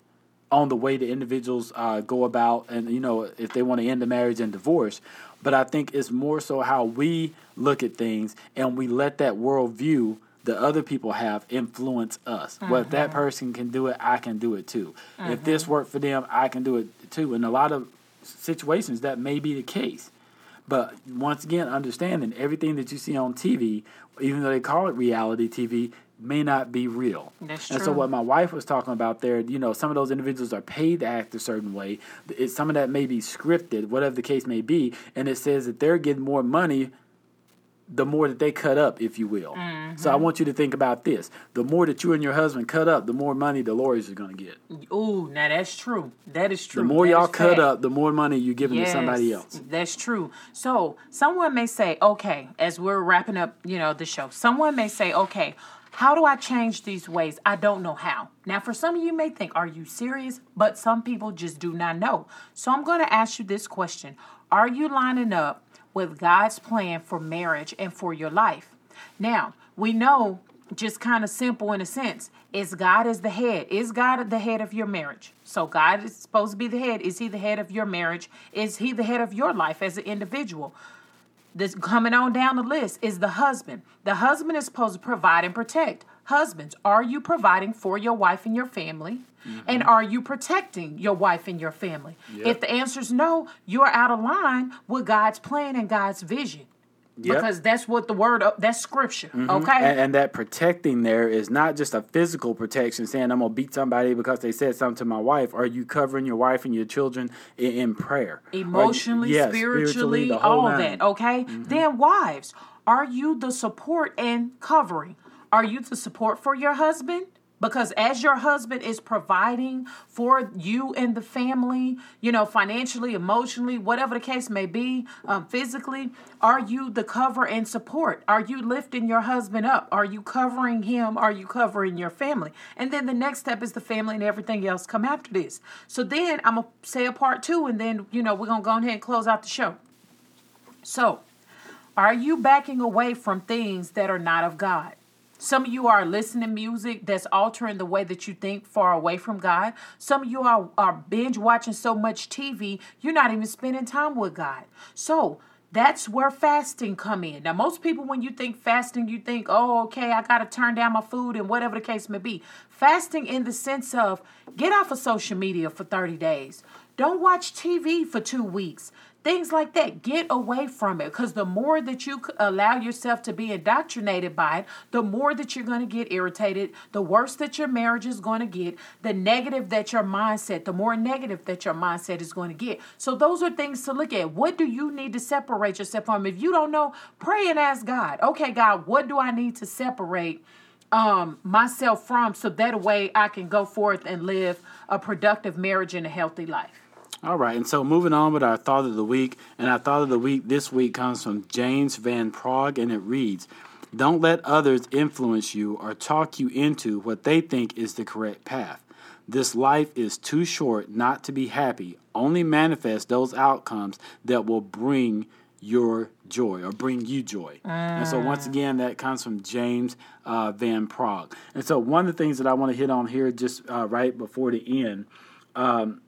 [0.50, 3.88] on the way the individuals uh, go about and you know if they want to
[3.88, 5.00] end the marriage and divorce
[5.42, 9.32] but i think it's more so how we look at things and we let that
[9.34, 12.58] worldview that other people have influence us.
[12.60, 14.94] Well if that person can do it i can do it too.
[15.18, 17.34] If this worked for them i can do it too.
[17.34, 17.88] In a lot of
[18.22, 20.10] situations that may be the case.
[20.66, 23.82] But once again, understanding everything that you see on TV,
[24.20, 27.32] even though they call it reality TV, may not be real.
[27.40, 30.10] That's And so, what my wife was talking about there, you know, some of those
[30.10, 31.98] individuals are paid to act a certain way.
[32.36, 34.94] It, some of that may be scripted, whatever the case may be.
[35.14, 36.90] And it says that they're getting more money
[37.86, 39.54] the more that they cut up, if you will.
[39.54, 39.96] Mm-hmm.
[39.96, 41.30] So, I want you to think about this.
[41.52, 44.14] The more that you and your husband cut up, the more money the lawyers are
[44.14, 44.56] going to get.
[44.90, 46.12] Ooh, now that's true.
[46.28, 46.82] That is true.
[46.82, 47.60] The more That y'all cut fact.
[47.60, 49.60] up, the more money you're giving to somebody else.
[49.68, 50.30] That's true.
[50.54, 54.88] So someone may say, okay, as we're wrapping up, you know, the show, someone may
[54.88, 55.54] say, okay,
[55.94, 57.38] how do I change these ways?
[57.46, 58.28] I don't know how.
[58.46, 60.40] Now, for some of you may think, are you serious?
[60.56, 62.26] But some people just do not know.
[62.52, 64.16] So I'm going to ask you this question
[64.50, 65.62] Are you lining up
[65.94, 68.74] with God's plan for marriage and for your life?
[69.20, 70.40] Now, we know
[70.74, 73.66] just kind of simple in a sense is God is the head.
[73.70, 75.32] Is God the head of your marriage?
[75.44, 77.02] So God is supposed to be the head.
[77.02, 78.30] Is he the head of your marriage?
[78.52, 80.74] Is he the head of your life as an individual?
[81.54, 83.82] This coming on down the list is the husband.
[84.02, 86.04] The husband is supposed to provide and protect.
[86.24, 89.20] Husbands, are you providing for your wife and your family?
[89.46, 89.60] Mm-hmm.
[89.68, 92.16] And are you protecting your wife and your family?
[92.34, 96.66] If the answer is no, you're out of line with God's plan and God's vision.
[97.16, 97.36] Yep.
[97.36, 99.28] Because that's what the word, uh, that's scripture.
[99.28, 99.48] Mm-hmm.
[99.50, 99.72] Okay?
[99.72, 103.72] And, and that protecting there is not just a physical protection, saying I'm gonna beat
[103.72, 105.54] somebody because they said something to my wife.
[105.54, 109.50] Are you covering your wife and your children in, in prayer, Are you- emotionally, yes,
[109.50, 110.78] spiritually, whole all nine.
[110.80, 111.02] that.
[111.02, 111.44] Okay.
[111.44, 111.64] Mm-hmm.
[111.64, 112.52] Then wives,
[112.86, 115.16] are you the support and covering?
[115.52, 117.26] Are you the support for your husband,
[117.64, 123.78] Because as your husband is providing for you and the family, you know, financially, emotionally,
[123.78, 126.10] whatever the case may be, um, physically,
[126.42, 128.22] are you the cover and support?
[128.28, 129.88] Are you lifting your husband up?
[129.90, 131.16] Are you covering him?
[131.16, 132.52] Are you covering your family?
[132.76, 135.62] And then the next step is the family and everything else come after this.
[135.86, 138.60] So then I'm going to say a part two, and then, you know, we're going
[138.60, 139.76] to go ahead and close out the show.
[140.82, 141.20] So,
[141.96, 144.96] are you backing away from things that are not of God?
[145.44, 148.94] Some of you are listening to music that's altering the way that you think far
[148.94, 149.74] away from God.
[149.98, 154.16] Some of you are, are binge watching so much TV, you're not even spending time
[154.16, 154.64] with God.
[154.94, 155.40] So
[155.70, 157.42] that's where fasting come in.
[157.42, 160.76] Now, most people, when you think fasting, you think, oh, okay, I got to turn
[160.76, 162.42] down my food and whatever the case may be.
[162.70, 164.22] Fasting in the sense of
[164.56, 166.62] get off of social media for 30 days.
[166.96, 168.92] Don't watch TV for two weeks
[169.24, 170.02] things like that.
[170.02, 174.58] Get away from it because the more that you allow yourself to be indoctrinated by
[174.58, 178.20] it, the more that you're going to get irritated, the worse that your marriage is
[178.20, 182.32] going to get, the negative that your mindset, the more negative that your mindset is
[182.32, 182.78] going to get.
[182.98, 184.32] So, those are things to look at.
[184.32, 186.26] What do you need to separate yourself from?
[186.26, 189.66] If you don't know, pray and ask God, okay, God, what do I need to
[189.66, 190.44] separate?
[190.92, 195.94] um, myself from so that way I can go forth and live a productive marriage
[195.94, 196.70] and a healthy life.
[197.24, 200.02] All right, and so moving on with our thought of the week, and our thought
[200.02, 203.48] of the week this week comes from James Van Praagh, and it reads
[203.96, 208.44] Don't let others influence you or talk you into what they think is the correct
[208.44, 208.84] path.
[209.26, 211.96] This life is too short not to be happy.
[212.14, 215.24] Only manifest those outcomes that will bring
[215.60, 217.58] your joy or bring you joy.
[217.64, 217.70] Mm.
[217.70, 219.96] And so, once again, that comes from James
[220.26, 221.32] uh, Van Praagh.
[221.54, 223.88] And so, one of the things that I want to hit on here just uh,
[223.88, 225.06] right before the end.
[225.56, 226.02] Um,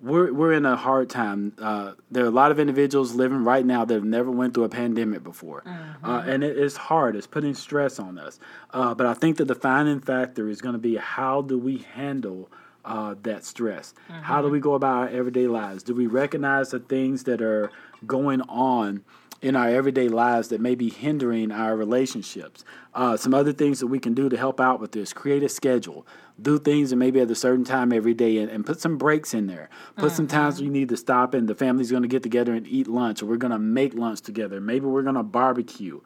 [0.00, 1.52] we're we're in a hard time.
[1.58, 4.64] Uh, there are a lot of individuals living right now that have never went through
[4.64, 6.04] a pandemic before, mm-hmm.
[6.04, 7.16] uh, and it is hard.
[7.16, 8.38] It's putting stress on us.
[8.72, 12.48] Uh, but I think the defining factor is going to be how do we handle
[12.84, 13.94] uh, that stress?
[14.08, 14.22] Mm-hmm.
[14.22, 14.52] How do mm-hmm.
[14.52, 15.82] we go about our everyday lives?
[15.82, 17.72] Do we recognize the things that are
[18.06, 19.04] going on?
[19.40, 22.64] In our everyday lives that may be hindering our relationships.
[22.94, 25.48] Uh, some other things that we can do to help out with this create a
[25.48, 26.06] schedule,
[26.40, 29.34] do things and maybe at a certain time every day and, and put some breaks
[29.34, 29.70] in there.
[29.96, 30.16] Put mm-hmm.
[30.16, 32.88] some times you need to stop and the family's going to get together and eat
[32.88, 34.60] lunch or we're going to make lunch together.
[34.60, 36.00] Maybe we're going to barbecue.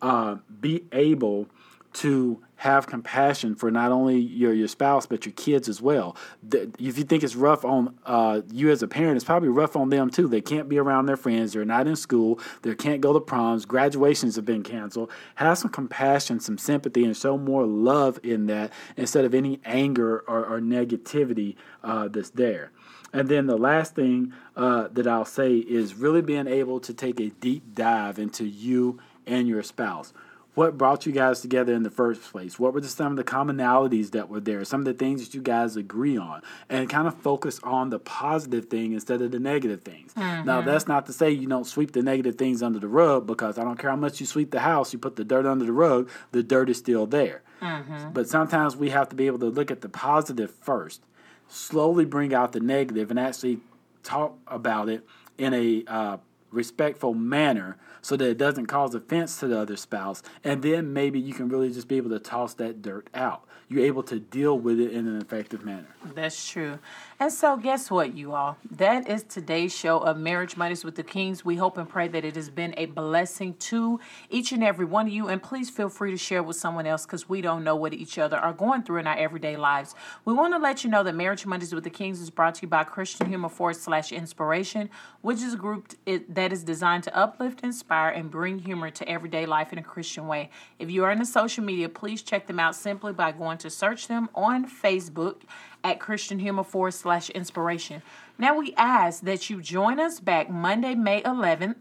[0.00, 1.48] Uh, be able
[1.94, 6.16] to have compassion for not only your, your spouse but your kids as well.
[6.52, 9.90] If you think it's rough on uh, you as a parent, it's probably rough on
[9.90, 10.26] them too.
[10.26, 11.52] They can't be around their friends.
[11.52, 12.40] They're not in school.
[12.62, 13.64] They can't go to proms.
[13.64, 15.10] Graduations have been canceled.
[15.36, 20.24] Have some compassion, some sympathy, and show more love in that instead of any anger
[20.26, 22.72] or, or negativity uh, that's there.
[23.12, 27.20] And then the last thing uh, that I'll say is really being able to take
[27.20, 30.12] a deep dive into you and your spouse
[30.58, 32.58] what brought you guys together in the first place?
[32.58, 34.64] What were the, some of the commonalities that were there?
[34.64, 38.00] Some of the things that you guys agree on, and kind of focus on the
[38.00, 40.12] positive thing instead of the negative things.
[40.14, 40.46] Mm-hmm.
[40.46, 43.56] Now, that's not to say you don't sweep the negative things under the rug, because
[43.56, 45.72] I don't care how much you sweep the house, you put the dirt under the
[45.72, 47.42] rug, the dirt is still there.
[47.62, 48.10] Mm-hmm.
[48.12, 51.02] But sometimes we have to be able to look at the positive first,
[51.46, 53.60] slowly bring out the negative, and actually
[54.02, 55.06] talk about it
[55.38, 56.16] in a uh,
[56.50, 60.22] respectful manner so that it doesn't cause offense to the other spouse.
[60.44, 63.47] And then maybe you can really just be able to toss that dirt out.
[63.70, 65.88] You're able to deal with it in an effective manner.
[66.14, 66.78] That's true.
[67.20, 68.56] And so, guess what, you all?
[68.70, 71.44] That is today's show of Marriage Mondays with the Kings.
[71.44, 74.00] We hope and pray that it has been a blessing to
[74.30, 75.28] each and every one of you.
[75.28, 78.18] And please feel free to share with someone else because we don't know what each
[78.18, 79.94] other are going through in our everyday lives.
[80.24, 82.62] We want to let you know that Marriage Mondays with the Kings is brought to
[82.62, 84.88] you by Christian Humor forward slash inspiration,
[85.20, 89.44] which is a group that is designed to uplift, inspire, and bring humor to everyday
[89.44, 90.48] life in a Christian way.
[90.78, 93.70] If you are in the social media, please check them out simply by going to
[93.70, 95.42] search them on Facebook
[95.84, 98.02] at Christian Humor forward slash inspiration.
[98.38, 101.76] Now we ask that you join us back Monday, May 11th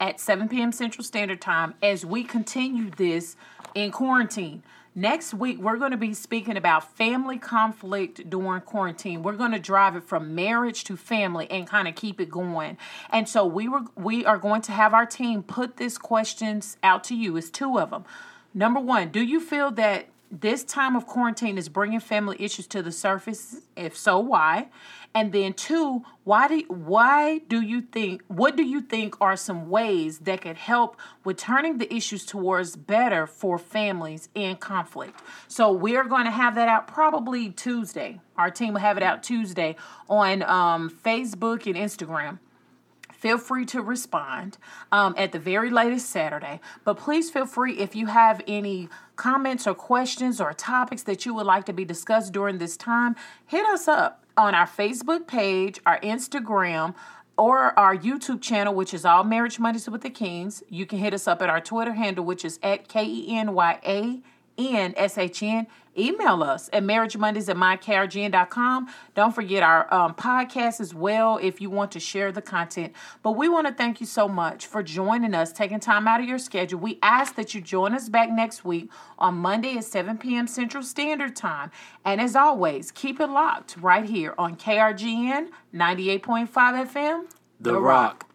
[0.00, 0.72] at 7 p.m.
[0.72, 3.36] Central Standard Time as we continue this
[3.74, 4.62] in quarantine.
[4.98, 9.22] Next week, we're going to be speaking about family conflict during quarantine.
[9.22, 12.78] We're going to drive it from marriage to family and kind of keep it going.
[13.10, 17.04] And so we were we are going to have our team put these questions out
[17.04, 17.36] to you.
[17.36, 18.06] It's two of them.
[18.54, 22.82] Number one, do you feel that this time of quarantine is bringing family issues to
[22.82, 24.68] the surface if so why?
[25.14, 29.70] And then two why do why do you think what do you think are some
[29.70, 35.20] ways that could help with turning the issues towards better for families in conflict?
[35.48, 38.20] So we're going to have that out probably tuesday.
[38.36, 39.76] Our team will have it out tuesday
[40.08, 42.38] on um, facebook and instagram
[43.16, 44.58] feel free to respond
[44.92, 46.60] um, at the very latest Saturday.
[46.84, 51.34] But please feel free if you have any comments or questions or topics that you
[51.34, 55.80] would like to be discussed during this time, hit us up on our Facebook page,
[55.86, 56.94] our Instagram,
[57.38, 60.62] or our YouTube channel, which is All Marriage Mondays with the Kings.
[60.68, 63.52] You can hit us up at our Twitter handle, which is at K E N
[63.54, 64.20] Y A
[64.58, 65.66] N S H N.
[65.98, 68.88] Email us at marriagemondays at mykrgn.com.
[69.14, 72.92] Don't forget our um, podcast as well if you want to share the content.
[73.22, 76.26] But we want to thank you so much for joining us, taking time out of
[76.26, 76.78] your schedule.
[76.80, 80.46] We ask that you join us back next week on Monday at 7 p.m.
[80.46, 81.70] Central Standard Time.
[82.04, 87.24] And as always, keep it locked right here on KRGN 98.5 FM.
[87.58, 88.26] The, Rock.